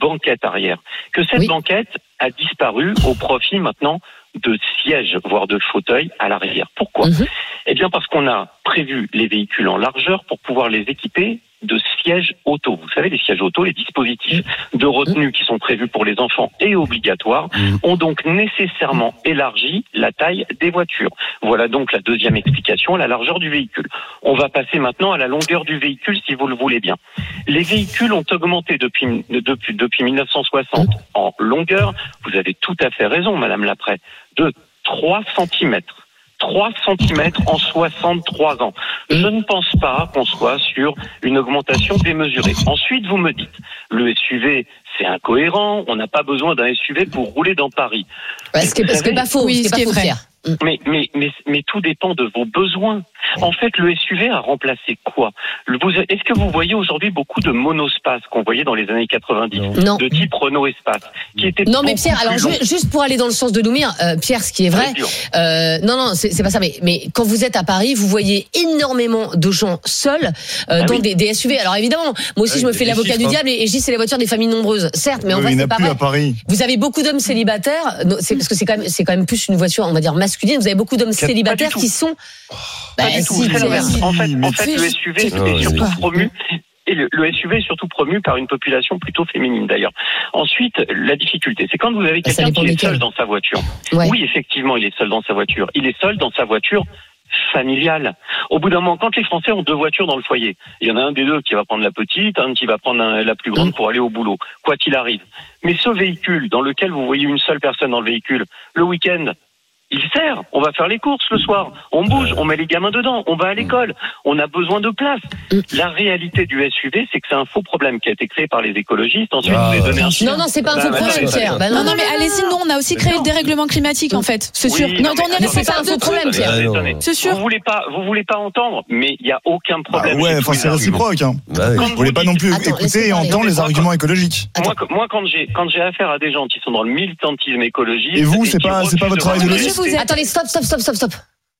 banquette 0.00 0.44
arrière. 0.44 0.78
Que 1.12 1.24
cette 1.24 1.40
Oui. 1.40 1.46
banquette 1.48 1.98
a 2.18 2.30
disparu 2.30 2.94
au 3.06 3.14
profit 3.14 3.58
maintenant 3.58 4.00
de 4.34 4.58
sièges, 4.82 5.16
voire 5.24 5.46
de 5.46 5.58
fauteuils 5.58 6.10
à 6.18 6.28
l'arrière. 6.28 6.68
Pourquoi? 6.74 7.06
Mhm. 7.08 7.26
Eh 7.66 7.74
bien 7.74 7.90
parce 7.90 8.06
qu'on 8.06 8.26
a 8.26 8.48
prévu 8.64 9.08
les 9.12 9.26
véhicules 9.28 9.68
en 9.68 9.76
largeur 9.76 10.24
pour 10.24 10.38
pouvoir 10.40 10.68
les 10.68 10.80
équiper 10.82 11.40
de 11.64 11.78
sièges 12.02 12.34
auto. 12.44 12.76
Vous 12.76 12.88
savez, 12.90 13.08
les 13.08 13.18
sièges 13.18 13.42
auto, 13.42 13.64
les 13.64 13.72
dispositifs 13.72 14.44
de 14.74 14.86
retenue 14.86 15.32
qui 15.32 15.44
sont 15.44 15.58
prévus 15.58 15.88
pour 15.88 16.04
les 16.04 16.18
enfants 16.20 16.52
et 16.60 16.76
obligatoires, 16.76 17.48
Mhm. 17.54 17.78
ont 17.82 17.96
donc 17.96 18.24
nécessairement 18.24 19.14
élargi 19.24 19.84
la 19.94 20.12
taille 20.12 20.46
des 20.60 20.70
voitures. 20.70 21.10
Voilà 21.42 21.68
donc 21.68 21.92
la 21.92 22.00
deuxième 22.00 22.36
explication, 22.36 22.96
la 22.96 23.06
largeur 23.06 23.38
du 23.38 23.48
véhicule. 23.48 23.88
On 24.22 24.34
va 24.34 24.48
passer 24.48 24.78
maintenant 24.78 25.12
à 25.12 25.18
la 25.18 25.26
longueur 25.26 25.64
du 25.64 25.78
véhicule, 25.78 26.18
si 26.26 26.34
vous 26.34 26.46
le 26.46 26.54
voulez 26.54 26.80
bien. 26.80 26.96
Les 27.46 27.62
véhicules 27.62 28.12
ont 28.12 28.24
augmenté 28.30 28.78
depuis, 28.78 29.24
depuis, 29.30 29.74
depuis 29.74 30.04
1960 30.04 30.88
en 31.14 31.32
longueur. 31.38 31.94
Vous 32.24 32.36
avez 32.36 32.54
tout 32.54 32.76
à 32.80 32.90
fait 32.90 33.06
raison, 33.06 33.36
Madame 33.36 33.64
Lapré, 33.64 33.98
de 34.36 34.52
3 34.84 35.22
cm. 35.36 35.80
3 36.38 36.70
cm 36.84 37.30
en 37.46 37.58
63 37.58 38.62
ans. 38.62 38.74
Je 39.10 39.26
ne 39.26 39.42
pense 39.42 39.70
pas 39.80 40.10
qu'on 40.12 40.24
soit 40.24 40.58
sur 40.58 40.94
une 41.22 41.38
augmentation 41.38 41.96
démesurée. 41.96 42.54
Ensuite, 42.66 43.06
vous 43.06 43.16
me 43.16 43.32
dites, 43.32 43.56
le 43.90 44.14
SUV, 44.14 44.66
c'est 44.98 45.06
incohérent, 45.06 45.84
on 45.86 45.96
n'a 45.96 46.06
pas 46.06 46.22
besoin 46.22 46.54
d'un 46.54 46.72
SUV 46.74 47.06
pour 47.06 47.32
rouler 47.32 47.54
dans 47.54 47.70
Paris. 47.70 48.06
Pas 48.52 48.60
faux, 48.60 48.66
Oui, 48.66 48.66
ce 48.68 48.74
qui 48.74 48.82
est 48.82 48.86
ce 49.64 49.70
pas 49.70 49.76
qui 49.76 49.82
est 49.82 49.84
faux, 49.86 49.92
vrai. 49.92 50.10
Mm. 50.46 50.54
Mais, 50.62 50.78
mais, 50.86 51.10
mais, 51.14 51.30
mais 51.46 51.62
tout 51.66 51.80
dépend 51.80 52.14
de 52.14 52.30
vos 52.34 52.44
besoins. 52.44 53.02
En 53.40 53.52
fait, 53.52 53.76
le 53.78 53.94
SUV 53.94 54.28
a 54.28 54.38
remplacé 54.40 54.98
quoi? 55.04 55.30
Est-ce 55.68 56.22
que 56.24 56.38
vous 56.38 56.50
voyez 56.50 56.74
aujourd'hui 56.74 57.10
beaucoup 57.10 57.40
de 57.40 57.50
monospace 57.50 58.22
qu'on 58.30 58.42
voyait 58.42 58.64
dans 58.64 58.74
les 58.74 58.88
années 58.90 59.06
90 59.06 59.60
Non. 59.84 59.96
de 59.96 60.08
type 60.08 60.32
Renault 60.34 60.66
Espace 60.66 61.02
qui 61.38 61.46
était 61.46 61.64
Non, 61.64 61.80
mais 61.84 61.94
Pierre, 61.94 62.20
alors 62.20 62.34
juste 62.62 62.90
pour 62.90 63.02
aller 63.02 63.16
dans 63.16 63.26
le 63.26 63.32
sens 63.32 63.52
de 63.52 63.60
Loumir, 63.60 63.92
euh, 64.02 64.16
Pierre, 64.16 64.42
ce 64.42 64.52
qui 64.52 64.66
est 64.66 64.70
vrai, 64.70 64.92
euh, 65.34 65.78
non, 65.80 65.96
non, 65.96 66.12
c'est 66.14 66.42
pas 66.42 66.50
ça, 66.50 66.60
mais, 66.60 66.74
mais 66.82 67.02
quand 67.14 67.24
vous 67.24 67.44
êtes 67.44 67.56
à 67.56 67.62
Paris, 67.64 67.94
vous 67.94 68.08
voyez 68.08 68.46
énormément 68.54 69.30
de 69.34 69.50
gens 69.50 69.80
seuls 69.84 70.24
euh, 70.24 70.30
Ah 70.68 70.82
dans 70.82 70.94
oui. 70.94 71.00
des, 71.02 71.14
des 71.14 71.32
SUV. 71.34 71.58
Alors 71.58 71.76
évidemment, 71.76 72.14
moi 72.36 72.44
aussi, 72.44 72.54
Ouais, 72.54 72.60
je 72.60 72.66
me 72.66 72.72
fais 72.72 72.84
l'avocat 72.84 73.16
du 73.16 73.24
hein. 73.24 73.28
diable 73.28 73.48
et, 73.48 73.62
et 73.62 73.66
je 73.66 73.72
dis 73.72 73.80
c'est 73.80 73.90
les 73.90 73.96
voitures 73.96 74.18
des 74.18 74.26
familles 74.28 74.46
nombreuses, 74.48 74.90
certes, 74.94 75.22
mais 75.24 75.34
en 75.34 75.38
Oui, 75.38 75.42
vrai, 75.44 75.52
il 75.52 75.56
n'y 75.56 75.60
c'est 75.62 75.64
en 75.64 75.68
pas 75.68 75.74
a 75.74 75.78
plus 75.78 75.84
vrai. 75.86 75.92
à 75.92 75.94
Paris. 75.96 76.34
Vous 76.48 76.62
avez 76.62 76.76
beaucoup 76.76 77.02
d'hommes 77.02 77.18
célibataires, 77.18 77.96
parce 78.08 78.28
que 78.48 78.54
c'est 78.54 78.64
quand 78.64 78.76
même 78.78 78.88
c'est 78.88 79.02
quand 79.04 79.16
même 79.16 79.26
plus 79.26 79.48
une 79.48 79.56
voiture, 79.56 79.84
on 79.88 79.92
va 79.92 80.00
dire 80.00 80.14
masculine. 80.14 80.56
Vous 80.60 80.66
avez 80.66 80.76
beaucoup 80.76 80.96
d'hommes 80.96 81.12
célibataires 81.12 81.72
qui 81.74 81.88
sont. 81.88 82.14
Bah, 82.96 83.04
du 83.20 83.24
tout, 83.24 83.42
l'inverse. 83.58 84.02
En 84.02 84.12
fait, 84.12 84.24
en 84.24 84.50
le 84.50 84.88
SUV 84.88 85.26
est 85.26 85.62
surtout 85.62 86.00
promu. 86.00 86.30
Et 86.86 86.94
le, 86.94 87.08
le 87.12 87.32
SUV 87.32 87.56
est 87.56 87.62
surtout 87.62 87.88
promu 87.88 88.20
par 88.20 88.36
une 88.36 88.46
population 88.46 88.98
plutôt 88.98 89.24
féminine 89.24 89.66
d'ailleurs. 89.66 89.92
Ensuite, 90.34 90.84
la 90.90 91.16
difficulté, 91.16 91.66
c'est 91.70 91.78
quand 91.78 91.92
vous 91.92 92.02
avez 92.02 92.20
ça 92.26 92.44
quelqu'un 92.44 92.60
qui 92.60 92.66
est 92.72 92.80
seul 92.80 92.98
dans 92.98 93.12
sa 93.12 93.24
voiture. 93.24 93.60
Ouais. 93.92 94.08
Oui, 94.10 94.22
effectivement, 94.22 94.76
il 94.76 94.84
est 94.84 94.94
seul 94.96 95.08
dans 95.08 95.22
sa 95.22 95.32
voiture. 95.32 95.70
Il 95.74 95.86
est 95.86 95.98
seul 95.98 96.18
dans 96.18 96.30
sa 96.32 96.44
voiture 96.44 96.84
familiale. 97.52 98.14
Au 98.50 98.58
bout 98.58 98.70
d'un 98.70 98.80
moment, 98.80 98.96
quand 98.96 99.16
les 99.16 99.24
Français 99.24 99.52
ont 99.52 99.62
deux 99.62 99.74
voitures 99.74 100.06
dans 100.06 100.16
le 100.16 100.22
foyer, 100.22 100.56
il 100.80 100.88
y 100.88 100.90
en 100.90 100.96
a 100.96 101.02
un 101.02 101.12
des 101.12 101.24
deux 101.24 101.40
qui 101.40 101.54
va 101.54 101.64
prendre 101.64 101.82
la 101.82 101.90
petite, 101.90 102.38
un 102.38 102.54
qui 102.54 102.66
va 102.66 102.78
prendre 102.78 103.02
la 103.02 103.34
plus 103.34 103.50
grande 103.50 103.74
pour 103.74 103.88
aller 103.88 103.98
au 103.98 104.10
boulot, 104.10 104.36
quoi 104.62 104.76
qu'il 104.76 104.94
arrive. 104.94 105.20
Mais 105.62 105.74
ce 105.74 105.88
véhicule 105.88 106.48
dans 106.48 106.60
lequel 106.60 106.90
vous 106.90 107.06
voyez 107.06 107.24
une 107.24 107.38
seule 107.38 107.60
personne 107.60 107.90
dans 107.90 108.00
le 108.00 108.10
véhicule, 108.10 108.44
le 108.74 108.82
week-end, 108.84 109.32
il 109.90 110.00
sert. 110.14 110.42
On 110.52 110.60
va 110.60 110.72
faire 110.72 110.88
les 110.88 110.98
courses 110.98 111.24
le 111.30 111.38
soir. 111.38 111.72
On 111.92 112.04
bouge, 112.04 112.34
on 112.36 112.44
met 112.44 112.56
les 112.56 112.66
gamins 112.66 112.90
dedans, 112.90 113.22
on 113.26 113.36
va 113.36 113.48
à 113.48 113.54
l'école. 113.54 113.94
On 114.24 114.38
a 114.38 114.46
besoin 114.46 114.80
de 114.80 114.90
place. 114.90 115.20
La 115.72 115.88
réalité 115.88 116.46
du 116.46 116.58
SUV, 116.70 117.06
c'est 117.12 117.20
que 117.20 117.26
c'est 117.28 117.34
un 117.36 117.44
faux 117.44 117.62
problème 117.62 118.00
qui 118.00 118.08
a 118.08 118.12
été 118.12 118.26
créé 118.26 118.46
par 118.46 118.60
les 118.62 118.70
écologistes. 118.70 119.32
Ensuite, 119.34 119.54
Ah, 119.56 119.68
vous 119.72 119.82
avez 119.84 119.90
donné 119.92 120.02
un 120.02 120.24
Non, 120.26 120.36
non, 120.38 120.44
c'est 120.48 120.62
pas 120.62 120.72
un 120.72 120.76
Bah, 120.76 120.82
faux 120.82 120.90
bah, 120.90 120.96
problème, 120.98 121.24
bah, 121.26 121.30
Pierre. 121.32 121.52
bah, 121.58 121.68
Bah, 121.70 121.70
Non, 121.70 121.84
non, 121.84 121.92
mais 121.96 122.02
allez-y, 122.16 122.42
non, 122.50 122.58
on 122.66 122.70
a 122.70 122.78
aussi 122.78 122.96
créé 122.96 123.12
le 123.16 123.22
dérèglement 123.22 123.66
climatique, 123.66 124.14
en 124.14 124.22
fait. 124.22 124.50
C'est 124.52 124.68
Oui, 124.70 124.76
sûr. 124.78 124.88
non, 124.88 124.94
Non, 124.94 125.00
mais 125.02 125.22
on 125.24 125.28
y 125.28 125.32
attendez, 125.32 125.48
c'est 125.48 125.66
pas 125.66 125.80
un 125.80 125.84
faux 125.84 125.98
problème, 125.98 126.30
Pierre. 126.30 126.50
Ah, 126.52 126.60
non. 126.62 126.96
C'est 127.00 127.14
sûr. 127.14 127.34
Vous 127.34 127.40
voulez 127.40 127.60
pas, 127.60 127.84
vous 127.94 128.02
voulez 128.04 128.24
pas 128.24 128.36
entendre, 128.38 128.84
mais 128.88 129.16
il 129.20 129.26
y 129.26 129.32
a 129.32 129.40
aucun 129.44 129.78
Bah 129.78 129.82
problème. 129.98 130.20
ouais, 130.20 130.30
J'ai 130.32 130.38
enfin 130.38 130.52
c'est 130.54 130.68
réciproque. 130.68 131.22
Hein. 131.22 131.34
Bah 131.48 131.70
Vous 131.76 131.96
voulez 131.96 132.12
pas 132.12 132.24
non 132.24 132.34
plus 132.34 132.52
écouter 132.54 133.08
et 133.08 133.12
entendre 133.12 133.46
les 133.46 133.60
arguments 133.60 133.92
écologiques. 133.92 134.48
Moi, 134.90 135.06
quand 135.10 135.26
j'ai 135.26 135.48
quand 135.54 135.68
j'ai 135.68 135.80
affaire 135.80 136.10
à 136.10 136.18
des 136.18 136.32
gens 136.32 136.46
qui 136.46 136.58
sont 136.60 136.70
dans 136.70 136.82
le 136.82 136.90
militantisme 136.92 137.62
écologiste 137.62 138.16
Et 138.16 138.22
vous, 138.24 138.44
c'est 138.44 138.62
pas- 138.62 138.84
c'est 138.84 138.98
pas 138.98 139.08
votre 139.08 139.20
travail 139.20 139.40
de 139.44 139.48
Vous 139.82 139.88
êtes- 139.94 140.00
Attendez, 140.00 140.24
stop, 140.24 140.46
stop, 140.46 140.62
stop, 140.64 140.80
stop, 140.80 140.94
stop. 140.96 141.12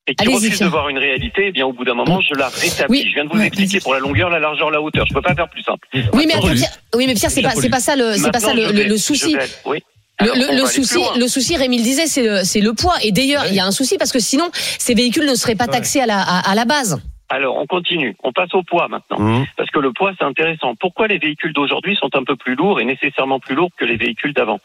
et 0.07 0.15
qui 0.15 0.27
refusent 0.27 0.59
de 0.59 0.65
voir 0.67 0.89
une 0.89 0.97
réalité, 0.99 1.45
eh 1.47 1.51
bien 1.51 1.65
au 1.65 1.73
bout 1.73 1.83
d'un 1.83 1.95
moment, 1.95 2.21
je 2.21 2.35
la 2.35 2.49
rétablis. 2.49 2.85
Oui. 3.01 3.05
Je 3.09 3.13
viens 3.15 3.25
de 3.25 3.29
vous 3.29 3.39
Ouais, 3.39 3.47
expliquer 3.47 3.79
pour 3.79 3.93
la 3.93 3.99
longueur, 3.99 4.29
la 4.29 4.39
largeur, 4.39 4.69
la 4.71 4.81
hauteur. 4.81 5.05
Je 5.07 5.13
peux 5.13 5.21
pas 5.21 5.33
faire 5.35 5.49
plus 5.49 5.63
simple. 5.63 5.87
Oui, 6.13 6.25
mais. 6.27 6.39
Pierre, 6.39 6.69
oui, 6.95 7.07
mais 7.07 7.13
Pierre, 7.15 7.31
c'est 7.31 7.41
pas, 7.41 7.51
c'est 7.55 7.69
pas 7.69 7.79
ça 7.79 7.95
le, 7.95 8.13
c'est 8.13 8.31
pas 8.31 8.39
ça 8.39 8.53
le, 8.53 8.67
vais- 8.71 8.97
souci. 8.97 9.35
vais- 9.35 9.41
oui. 9.65 9.79
Le, 10.21 10.31
Alors, 10.49 10.67
souci, 10.69 10.97
le 11.17 11.27
souci, 11.27 11.57
Rémi 11.57 11.77
le 11.77 11.83
disait, 11.83 12.07
c'est 12.07 12.23
le, 12.23 12.43
c'est 12.45 12.61
le 12.61 12.71
poids. 12.73 12.95
Et 13.03 13.11
d'ailleurs, 13.11 13.47
il 13.49 13.53
y 13.55 13.59
a 13.59 13.65
un 13.65 13.71
souci 13.71 13.97
parce 13.97 14.13
que 14.13 14.19
sinon, 14.19 14.47
ces 14.53 14.93
véhicules 14.93 15.25
ne 15.25 15.35
seraient 15.35 15.55
pas 15.55 15.67
taxés 15.67 15.99
à 15.99 16.05
la, 16.05 16.21
à, 16.21 16.51
à 16.51 16.55
la 16.55 16.63
base. 16.63 17.01
Alors, 17.27 17.57
on 17.57 17.65
continue. 17.65 18.15
On 18.23 18.31
passe 18.31 18.53
au 18.53 18.63
poids 18.63 18.87
maintenant. 18.87 19.19
Mmh. 19.19 19.45
Parce 19.57 19.69
que 19.71 19.79
le 19.79 19.91
poids, 19.91 20.13
c'est 20.17 20.23
intéressant. 20.23 20.73
Pourquoi 20.79 21.07
les 21.07 21.17
véhicules 21.17 21.51
d'aujourd'hui 21.51 21.97
sont 21.97 22.09
un 22.15 22.23
peu 22.23 22.35
plus 22.37 22.55
lourds 22.55 22.79
et 22.79 22.85
nécessairement 22.85 23.39
plus 23.41 23.55
lourds 23.55 23.71
que 23.77 23.83
les 23.83 23.97
véhicules 23.97 24.31
d'avant? 24.33 24.59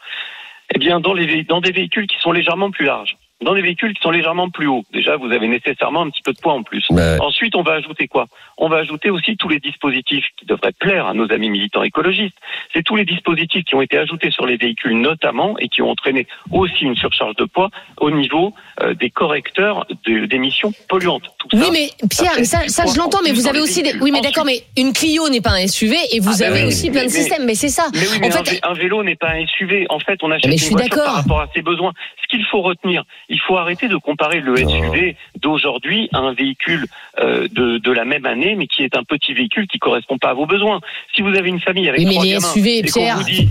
Eh 0.73 0.77
bien, 0.79 1.01
dans, 1.01 1.13
les, 1.13 1.43
dans 1.43 1.59
des 1.59 1.71
véhicules 1.71 2.07
qui 2.07 2.15
sont 2.21 2.31
légèrement 2.31 2.71
plus 2.71 2.85
larges, 2.85 3.17
dans 3.41 3.53
des 3.55 3.61
véhicules 3.61 3.93
qui 3.93 4.01
sont 4.01 4.11
légèrement 4.11 4.49
plus 4.49 4.67
hauts. 4.67 4.83
Déjà, 4.93 5.17
vous 5.17 5.31
avez 5.31 5.47
nécessairement 5.47 6.01
un 6.03 6.09
petit 6.09 6.21
peu 6.21 6.31
de 6.33 6.39
poids 6.39 6.53
en 6.53 6.63
plus. 6.63 6.85
Ouais. 6.89 7.17
Ensuite, 7.19 7.55
on 7.55 7.63
va 7.63 7.73
ajouter 7.73 8.07
quoi? 8.07 8.27
On 8.57 8.69
va 8.69 8.77
ajouter 8.77 9.09
aussi 9.09 9.35
tous 9.37 9.49
les 9.49 9.59
dispositifs 9.59 10.25
qui 10.37 10.45
devraient 10.45 10.71
plaire 10.79 11.07
à 11.07 11.13
nos 11.13 11.31
amis 11.31 11.49
militants 11.49 11.83
écologistes. 11.83 12.35
C'est 12.73 12.83
tous 12.83 12.95
les 12.95 13.05
dispositifs 13.05 13.63
qui 13.65 13.75
ont 13.75 13.81
été 13.81 13.97
ajoutés 13.97 14.29
sur 14.31 14.45
les 14.45 14.57
véhicules 14.57 14.99
notamment 14.99 15.57
et 15.59 15.67
qui 15.69 15.81
ont 15.81 15.89
entraîné 15.89 16.27
aussi 16.51 16.83
une 16.85 16.95
surcharge 16.95 17.35
de 17.37 17.45
poids 17.45 17.69
au 17.99 18.11
niveau 18.11 18.53
euh, 18.81 18.93
des 18.93 19.09
correcteurs 19.09 19.85
de- 20.05 20.25
d'émissions 20.25 20.71
polluantes. 20.87 21.23
Tout 21.39 21.47
Oui, 21.53 21.61
ça, 21.63 21.71
mais 21.71 21.89
Pierre, 22.09 22.45
ça, 22.45 22.67
ça 22.67 22.83
je 22.85 22.97
l'entends, 22.97 23.19
en 23.19 23.23
mais 23.23 23.31
vous 23.33 23.47
avez 23.47 23.59
aussi 23.59 23.81
des. 23.81 23.93
Oui, 24.01 24.11
mais 24.11 24.21
d'accord, 24.21 24.45
mais 24.45 24.61
une 24.77 24.93
Clio 24.93 25.27
n'est 25.29 25.41
pas 25.41 25.51
un 25.53 25.67
SUV 25.67 25.95
et 26.13 26.19
vous 26.19 26.29
Ah, 26.29 26.37
bah 26.39 26.47
avez 26.47 26.61
oui, 26.61 26.67
aussi 26.67 26.91
plein 26.91 27.01
de 27.01 27.05
mais- 27.05 27.09
systèmes, 27.11 27.45
mais 27.45 27.55
c'est 27.55 27.69
ça. 27.69 27.87
Mais 27.93 28.01
oui, 28.01 28.17
mais 28.21 28.27
en 28.35 28.39
un, 28.39 28.43
fait, 28.43 28.55
vé- 28.57 28.59
un 28.63 28.73
vélo 28.73 29.03
n'est 29.03 29.15
pas 29.15 29.31
un 29.31 29.45
SUV. 29.47 29.85
En 29.89 29.99
fait, 29.99 30.19
on 30.21 30.29
achète 30.31 30.45
Mais 30.49 30.57
je 30.57 30.63
une 30.63 30.67
suis 30.67 30.75
voiture 30.75 31.03
par 31.03 31.15
rapport 31.15 31.41
à 31.41 31.47
ses 31.55 31.61
besoins. 31.61 31.91
Ce 32.21 32.27
qu'il 32.27 32.45
faut 32.45 32.61
retenir, 32.61 33.03
il 33.31 33.39
faut 33.47 33.57
arrêter 33.57 33.87
de 33.87 33.95
comparer 33.95 34.39
le 34.41 34.55
SUV 34.57 35.15
d'aujourd'hui 35.41 36.09
à 36.13 36.19
un 36.19 36.33
véhicule 36.33 36.85
euh, 37.19 37.47
de, 37.51 37.77
de 37.79 37.91
la 37.91 38.05
même 38.05 38.25
année, 38.25 38.55
mais 38.57 38.67
qui 38.67 38.83
est 38.83 38.95
un 38.95 39.03
petit 39.03 39.33
véhicule 39.33 39.67
qui 39.67 39.79
correspond 39.79 40.17
pas 40.17 40.29
à 40.29 40.33
vos 40.33 40.45
besoins. 40.45 40.79
Si 41.15 41.21
vous 41.21 41.29
avez 41.29 41.49
une 41.49 41.59
famille 41.59 41.87
avec 41.89 41.99
Oui, 41.99 42.05
mais 42.05 42.11
trois 42.13 42.25
les 42.25 42.31
gamins 42.33 42.47
SUV, 42.53 42.81
Pierre. 42.83 43.17
vous 43.17 43.23
dit, 43.23 43.49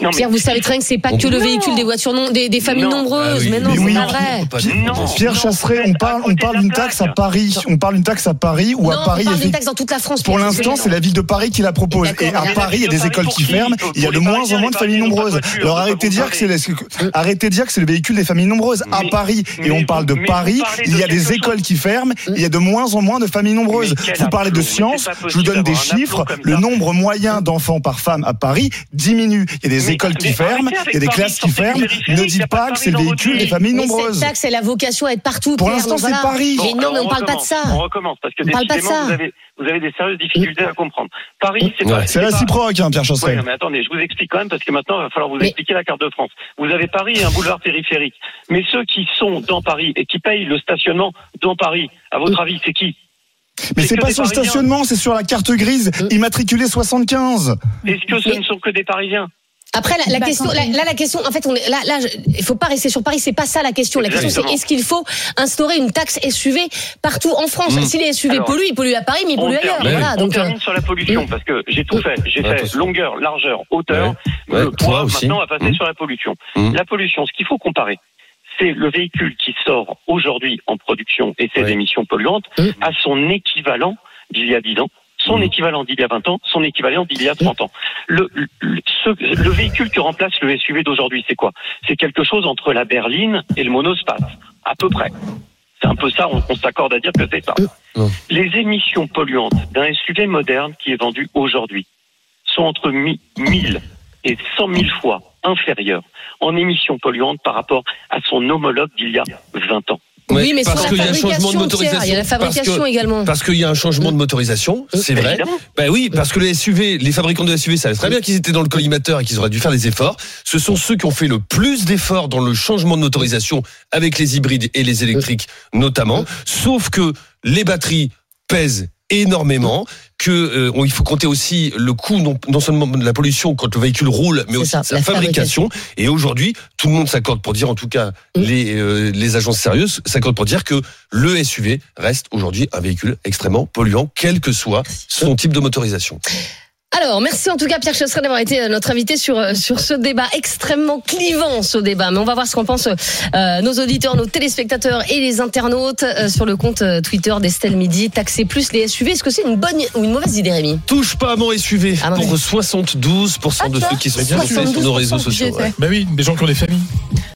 non, 0.00 0.10
mais 0.10 0.16
Pierre, 0.16 0.30
vous 0.30 0.38
savez 0.38 0.60
très 0.60 0.72
bien 0.74 0.78
que 0.80 0.84
c'est 0.84 0.98
pas 0.98 1.12
que 1.16 1.26
le 1.26 1.38
véhicule 1.38 1.74
des 1.74 1.84
voitures 1.84 2.12
non, 2.12 2.30
des, 2.30 2.48
des 2.48 2.60
familles 2.60 2.84
Non. 2.84 2.98
nombreuses. 3.02 3.40
Ah 3.40 3.44
oui, 3.44 3.48
mais 3.50 3.60
non, 3.60 3.70
mais 3.70 3.76
c'est 3.76 3.82
oui. 3.84 3.94
pas 3.94 4.06
vrai. 4.06 4.72
Non. 4.86 4.92
Pierre 5.16 5.34
Chasseret, 5.34 5.82
on 5.86 5.92
parle, 5.94 6.22
on 6.26 6.34
parle 6.36 6.60
d'une 6.60 6.70
taxe 6.70 7.00
à. 7.00 7.08
Paris. 7.08 7.56
On 7.68 7.76
parle 7.78 7.94
d'une 7.94 8.04
taxe 8.04 8.26
à 8.26 8.34
Paris 8.34 8.74
ou 8.76 8.90
à 8.90 9.04
Paris. 9.04 9.22
on 9.26 9.30
parle 9.30 9.40
d'une 9.40 9.50
taxe 9.52 9.66
dans 9.66 9.74
toute 9.74 9.90
la 9.90 9.98
France. 9.98 10.22
Pour 10.22 10.38
l'instant, 10.38 10.76
c'est 10.76 10.90
la 10.90 11.00
ville 11.00 11.12
de 11.12 11.20
Paris 11.20 11.50
qui 11.50 11.62
la 11.62 11.72
propose. 11.72 12.12
Et 12.20 12.28
à 12.34 12.42
Paris, 12.54 12.78
il 12.78 12.82
y 12.82 12.86
a 12.86 12.88
des 12.88 12.98
de 12.98 13.06
écoles 13.06 13.26
qui 13.28 13.44
ferment. 13.44 13.76
Il 13.94 14.02
y 14.02 14.06
a 14.06 14.10
de 14.10 14.18
moins 14.18 14.40
en 14.52 14.58
moins 14.58 14.70
de 14.70 14.74
les 14.74 14.78
familles 14.78 14.98
nombreuses. 14.98 15.40
Alors 15.60 15.78
arrêtez 15.78 16.08
de 16.08 16.12
dire 16.12 16.28
que 16.30 16.36
c'est 16.36 16.46
les- 16.48 16.56
arrêtez 17.12 17.48
de 17.48 17.54
dire 17.54 17.66
que 17.66 17.72
c'est 17.72 17.80
le 17.80 17.86
véhicule 17.86 18.16
des 18.16 18.24
familles 18.24 18.46
nombreuses. 18.46 18.82
À 18.90 19.02
Paris, 19.14 19.42
et 19.58 19.62
mais 19.62 19.70
on 19.70 19.84
parle 19.84 20.06
de 20.06 20.14
Paris, 20.26 20.60
il 20.86 20.96
y 20.98 21.02
a 21.02 21.06
de 21.06 21.12
des 21.12 21.32
écoles 21.32 21.62
qui 21.62 21.76
ferment. 21.76 22.12
Il 22.28 22.40
y 22.40 22.44
a 22.44 22.48
de 22.48 22.58
moins 22.58 22.94
en 22.94 23.02
moins 23.02 23.20
de 23.20 23.26
familles 23.26 23.54
nombreuses. 23.54 23.94
Vous 24.18 24.28
parlez 24.28 24.50
de 24.50 24.56
pas 24.60 25.28
Je 25.28 25.34
vous 25.34 25.42
donne 25.42 25.62
des 25.62 25.74
chiffres. 25.74 26.24
Le 26.42 26.56
nombre 26.56 26.92
moyen 26.92 27.40
d'enfants 27.40 27.80
par 27.80 28.00
femme 28.00 28.24
à 28.24 28.34
Paris 28.34 28.70
diminue. 28.92 29.46
Il 29.62 29.70
y 29.72 29.74
a 29.76 29.78
des 29.78 29.86
Mais- 29.86 29.92
écoles 29.94 30.16
qui 30.16 30.32
ferment. 30.32 30.70
Il 30.88 30.94
y 30.94 30.96
a 30.96 31.00
des 31.00 31.06
classes 31.08 31.38
qui 31.38 31.50
ferment. 31.50 31.84
Ne 32.08 32.24
dites 32.24 32.46
pas 32.48 32.72
que 32.72 32.78
c'est 32.78 32.90
le 32.90 32.98
véhicule 32.98 33.38
des 33.38 33.46
familles 33.46 33.74
nombreuses. 33.74 34.18
cette 34.18 34.28
taxe, 34.28 34.44
elle 34.44 34.54
a 34.56 34.60
vocation 34.62 35.06
à 35.06 35.12
être 35.12 35.22
partout. 35.22 35.56
Pour 35.56 35.70
l'instant, 35.70 35.96
c'est. 35.98 36.10
Paris. 36.22 36.56
Mais 36.62 36.72
non, 36.82 36.92
mais 36.92 37.00
on 37.00 37.08
parle 37.08 37.24
pas 37.26 37.36
de 37.36 37.40
ça. 37.40 37.62
On 37.68 37.78
recommence 37.78 38.18
parce 38.22 38.34
que 38.34 38.42
On 38.46 38.50
parle 38.50 38.66
pas 38.66 38.74
de 38.74 38.80
décidément, 38.80 39.00
ça. 39.00 39.06
vous 39.06 39.12
avez, 39.12 39.32
vous 39.58 39.64
avez 39.68 39.80
des 39.80 39.92
sérieuses 39.96 40.18
difficultés 40.18 40.64
à 40.64 40.72
comprendre. 40.72 41.10
Paris, 41.40 41.72
c'est 41.78 41.84
Ouais. 41.86 41.92
pas. 41.92 42.06
C'est 42.06 42.20
réciproque, 42.20 42.80
hein, 42.80 42.90
Pierre 42.90 43.04
non, 43.04 43.42
mais 43.44 43.52
attendez, 43.52 43.82
je 43.84 43.88
vous 43.94 44.00
explique 44.00 44.30
quand 44.30 44.38
même 44.38 44.48
parce 44.48 44.62
que 44.64 44.72
maintenant, 44.72 45.00
il 45.00 45.04
va 45.04 45.10
falloir 45.10 45.30
vous 45.30 45.36
Mais- 45.38 45.46
expliquer 45.48 45.74
la 45.74 45.84
carte 45.84 46.00
de 46.00 46.10
France. 46.10 46.30
Vous 46.58 46.64
avez 46.66 46.86
Paris 46.86 47.14
et 47.16 47.24
un 47.24 47.30
boulevard 47.30 47.60
périphérique. 47.60 48.14
Mais 48.48 48.62
ceux 48.72 48.84
qui 48.84 49.03
sont 49.18 49.40
dans 49.40 49.62
Paris 49.62 49.92
et 49.96 50.06
qui 50.06 50.18
payent 50.18 50.44
le 50.44 50.58
stationnement 50.58 51.12
dans 51.40 51.56
Paris, 51.56 51.88
à 52.10 52.18
votre 52.18 52.40
avis, 52.40 52.60
c'est 52.64 52.72
qui 52.72 52.96
Mais 53.76 53.82
c'est 53.84 53.96
pas 53.96 54.10
sur 54.10 54.22
le 54.24 54.28
Parisiens. 54.28 54.42
stationnement, 54.44 54.84
c'est 54.84 54.96
sur 54.96 55.14
la 55.14 55.22
carte 55.22 55.50
grise, 55.52 55.90
immatriculée 56.10 56.66
75. 56.66 57.56
Est-ce 57.86 58.04
que 58.06 58.20
ce 58.20 58.28
Mais- 58.30 58.38
ne 58.38 58.42
sont 58.42 58.58
que 58.58 58.70
des 58.70 58.84
Parisiens 58.84 59.28
Après, 59.76 59.94
la, 60.06 60.12
la 60.18 60.24
question, 60.24 60.44
là, 60.46 60.84
la 60.86 60.94
question, 60.94 61.18
en 61.26 61.32
fait, 61.32 61.44
on 61.48 61.54
est, 61.56 61.68
là, 61.68 61.78
là, 61.86 61.98
je- 62.00 62.06
il 62.28 62.44
faut 62.44 62.54
pas 62.54 62.66
rester 62.68 62.88
sur 62.88 63.02
Paris. 63.02 63.18
C'est 63.18 63.32
pas 63.32 63.44
ça 63.44 63.60
la 63.60 63.72
question. 63.72 63.98
La 64.00 64.08
question, 64.08 64.28
c'est 64.30 64.52
est-ce 64.52 64.66
qu'il 64.66 64.84
faut 64.84 65.04
instaurer 65.36 65.76
une 65.78 65.90
taxe 65.90 66.20
SUV 66.22 66.60
partout 67.02 67.32
en 67.36 67.48
France? 67.48 67.76
Si 67.80 67.98
les 67.98 68.12
SUV 68.12 68.34
Alors, 68.34 68.46
polluent, 68.46 68.68
ils 68.68 68.74
polluent 68.74 68.94
à 68.94 69.02
Paris, 69.02 69.22
mais 69.26 69.32
ils 69.32 69.36
polluent 69.36 69.56
ailleurs. 69.56 69.78
termine, 69.78 69.98
Voilà. 69.98 70.14
on 70.16 70.20
Donc, 70.20 70.30
euh, 70.30 70.42
termine 70.42 70.60
sur 70.60 70.72
la 70.72 70.80
pollution 70.80 71.26
parce 71.26 71.42
que 71.42 71.64
j'ai 71.66 71.84
tout 71.84 71.98
fait. 72.00 72.14
J'ai 72.24 72.42
fait 72.44 72.72
longueur, 72.74 73.16
largeur, 73.16 73.62
hauteur, 73.70 74.14
Ouais. 74.48 74.60
le 74.60 74.64
Ouais, 74.68 74.70
toi 74.78 74.86
poids. 74.88 75.02
aussi. 75.04 75.26
Maintenant, 75.26 75.36
on 75.38 75.40
va 75.40 75.46
passer 75.48 75.70
Mmh. 75.70 75.74
sur 75.74 75.84
la 75.86 75.94
pollution. 75.94 76.36
Mmh. 76.54 76.74
La 76.74 76.84
pollution, 76.84 77.26
ce 77.26 77.32
qu'il 77.32 77.46
faut 77.46 77.58
comparer, 77.58 77.98
c'est 78.58 78.72
le 78.72 78.90
véhicule 78.90 79.36
qui 79.36 79.54
sort 79.64 79.98
aujourd'hui 80.06 80.60
en 80.66 80.76
production 80.76 81.34
et 81.38 81.50
ses 81.54 81.70
émissions 81.70 82.04
polluantes 82.04 82.44
Mmh. 82.58 82.62
à 82.80 82.90
son 83.02 83.28
équivalent 83.30 83.96
d'il 84.30 84.46
y 84.48 84.54
a 84.54 84.60
10 84.60 84.80
ans. 84.80 84.88
Son 85.18 85.38
Mmh. 85.38 85.42
équivalent 85.44 85.84
d'il 85.84 85.98
y 85.98 86.02
a 86.04 86.06
20 86.08 86.28
ans, 86.28 86.38
son 86.44 86.62
équivalent 86.62 87.04
d'il 87.04 87.22
y 87.22 87.28
a 87.28 87.34
30 87.34 87.60
ans. 87.62 87.70
Le, 88.08 88.28
le, 88.60 88.80
ce- 89.04 89.42
le 89.42 89.50
véhicule 89.50 89.90
qui 89.90 90.00
remplace 90.00 90.38
le 90.42 90.56
SUV 90.58 90.82
d'aujourd'hui, 90.82 91.24
c'est 91.28 91.34
quoi? 91.36 91.52
C'est 91.86 91.96
quelque 91.96 92.24
chose 92.24 92.46
entre 92.46 92.72
la 92.72 92.84
berline 92.84 93.42
et 93.56 93.64
le 93.64 93.70
monospace, 93.70 94.22
à 94.64 94.74
peu 94.74 94.88
près. 94.90 95.10
C'est 95.80 95.88
un 95.88 95.94
peu 95.96 96.10
ça, 96.10 96.28
on, 96.30 96.42
on 96.48 96.54
s'accorde 96.56 96.94
à 96.94 96.98
dire 97.00 97.12
que 97.12 97.26
c'est 97.30 97.44
ça. 97.44 97.54
Mmh. 97.96 98.06
Les 98.30 98.58
émissions 98.58 99.06
polluantes 99.06 99.70
d'un 99.72 99.92
SUV 99.92 100.26
moderne 100.26 100.74
qui 100.78 100.92
est 100.92 101.00
vendu 101.00 101.28
aujourd'hui 101.34 101.86
sont 102.44 102.62
entre 102.64 102.90
mi- 102.90 103.20
1000 103.38 103.80
et 104.24 104.36
100 104.56 104.68
000 104.74 104.84
fois 105.00 105.20
inférieures 105.42 106.02
en 106.40 106.56
émissions 106.56 106.98
polluantes 106.98 107.38
par 107.44 107.54
rapport 107.54 107.82
à 108.10 108.18
son 108.28 108.48
homologue 108.48 108.90
d'il 108.98 109.10
y 109.10 109.18
a 109.18 109.24
20 109.54 109.90
ans. 109.90 110.00
Ouais, 110.30 110.40
oui, 110.40 110.52
mais 110.54 110.62
parce 110.64 110.86
qu'il 110.86 110.96
y 110.96 111.00
a 111.02 111.10
un 111.10 111.12
changement 111.12 111.52
de 111.52 111.58
motorisation. 111.58 111.98
Pierre, 111.98 112.04
il 112.06 112.08
y 112.08 112.12
a 112.12 112.16
la 112.16 112.24
Parce 112.24 112.28
fabrication 112.30 112.82
que- 112.82 112.88
également. 112.88 113.24
Parce 113.26 113.42
qu'il 113.42 113.56
y 113.56 113.64
a 113.64 113.68
un 113.68 113.74
changement 113.74 114.10
de 114.10 114.16
motorisation, 114.16 114.86
c'est 114.94 115.12
vrai. 115.12 115.34
Évidemment. 115.34 115.58
Ben 115.76 115.90
oui, 115.90 116.08
parce 116.10 116.32
que 116.32 116.40
les 116.40 116.54
SUV, 116.54 116.96
les 116.96 117.12
fabricants 117.12 117.44
de 117.44 117.54
SUV 117.54 117.76
savaient 117.76 117.94
très 117.94 118.08
bien 118.08 118.22
qu'ils 118.22 118.36
étaient 118.36 118.52
dans 118.52 118.62
le 118.62 118.70
collimateur 118.70 119.20
et 119.20 119.24
qu'ils 119.26 119.38
auraient 119.38 119.50
dû 119.50 119.60
faire 119.60 119.70
des 119.70 119.86
efforts. 119.86 120.16
Ce 120.44 120.58
sont 120.58 120.76
ceux 120.76 120.96
qui 120.96 121.04
ont 121.04 121.10
fait 121.10 121.28
le 121.28 121.40
plus 121.40 121.84
d'efforts 121.84 122.28
dans 122.28 122.40
le 122.40 122.54
changement 122.54 122.96
de 122.96 123.02
motorisation 123.02 123.62
avec 123.92 124.18
les 124.18 124.38
hybrides 124.38 124.70
et 124.72 124.82
les 124.82 125.04
électriques 125.04 125.46
notamment. 125.74 126.24
Sauf 126.46 126.88
que 126.88 127.12
les 127.44 127.64
batteries 127.64 128.10
pèsent 128.48 128.88
énormément, 129.20 129.86
que 130.18 130.30
euh, 130.30 130.70
on- 130.74 130.84
il 130.84 130.90
faut 130.92 131.02
compter 131.02 131.26
aussi 131.26 131.72
le 131.76 131.92
coût 131.92 132.18
non, 132.18 132.38
non 132.48 132.60
seulement 132.60 132.86
de 132.86 133.04
la 133.04 133.12
pollution 133.12 133.54
quand 133.54 133.74
le 133.74 133.80
véhicule 133.80 134.08
roule, 134.08 134.44
mais 134.48 134.56
aussi 134.56 134.70
ça, 134.70 134.80
de 134.80 134.86
sa 134.86 134.94
la 134.96 135.02
fabrication. 135.02 135.68
Et 135.96 136.08
aujourd'hui, 136.08 136.54
tout 136.76 136.88
le 136.88 136.94
monde 136.94 137.08
s'accorde 137.08 137.42
pour 137.42 137.52
dire, 137.52 137.68
en 137.68 137.74
tout 137.74 137.88
cas, 137.88 138.12
Mm. 138.36 138.40
les 138.40 138.74
euh, 138.76 139.10
les 139.12 139.36
agences 139.36 139.58
sérieuses 139.58 140.00
s'accordent 140.06 140.36
pour 140.36 140.44
dire 140.44 140.64
que 140.64 140.80
le 141.10 141.36
SUV 141.42 141.80
reste 141.96 142.26
aujourd'hui 142.30 142.68
un 142.72 142.80
véhicule 142.80 143.16
extrêmement 143.24 143.66
polluant, 143.66 144.10
quel 144.14 144.40
que 144.40 144.52
soit 144.52 144.82
son 145.08 145.34
type 145.36 145.52
de 145.52 145.60
motorisation. 145.60 146.20
Alors, 146.96 147.20
merci 147.20 147.50
en 147.50 147.56
tout 147.56 147.66
cas 147.66 147.78
Pierre 147.80 147.94
Chasseret 147.94 148.20
d'avoir 148.22 148.38
été 148.40 148.60
euh, 148.62 148.68
notre 148.68 148.90
invité 148.90 149.16
sur 149.16 149.36
euh, 149.38 149.54
sur 149.54 149.80
ce 149.80 149.94
débat 149.94 150.26
extrêmement 150.32 151.00
clivant, 151.00 151.62
ce 151.62 151.78
débat. 151.78 152.10
Mais 152.12 152.18
on 152.18 152.24
va 152.24 152.34
voir 152.34 152.46
ce 152.46 152.54
qu'en 152.54 152.64
pensent 152.64 152.88
euh, 153.34 153.60
nos 153.62 153.72
auditeurs, 153.74 154.16
nos 154.16 154.26
téléspectateurs 154.26 155.02
et 155.10 155.20
les 155.20 155.40
internautes 155.40 156.04
euh, 156.04 156.28
sur 156.28 156.46
le 156.46 156.56
compte 156.56 156.84
Twitter 157.02 157.34
d'Estelle 157.40 157.76
Midi. 157.76 158.10
Taxer 158.10 158.44
plus 158.44 158.72
les 158.72 158.86
SUV, 158.86 159.12
est-ce 159.12 159.24
que 159.24 159.30
c'est 159.30 159.42
une 159.42 159.56
bonne 159.56 159.76
ou 159.94 160.04
une 160.04 160.12
mauvaise 160.12 160.36
idée, 160.36 160.52
Rémi? 160.52 160.78
Touche 160.86 161.16
pas 161.16 161.32
à 161.32 161.36
mon 161.36 161.50
SUV 161.56 161.98
Ah 162.04 162.10
non. 162.10 162.16
pour 162.16 162.36
72% 162.36 163.70
de 163.70 163.80
Ah, 163.82 163.88
ceux 163.90 163.96
qui 163.96 164.10
sont 164.10 164.20
sur 164.24 164.36
nos 164.64 164.92
72% 164.92 164.94
réseaux 164.94 165.18
sociaux. 165.18 165.50
Ouais. 165.56 165.72
Bah 165.78 165.86
oui, 165.90 166.06
des 166.12 166.22
gens 166.22 166.36
qui 166.36 166.44
ont 166.44 166.46
des 166.46 166.54
familles. 166.54 166.78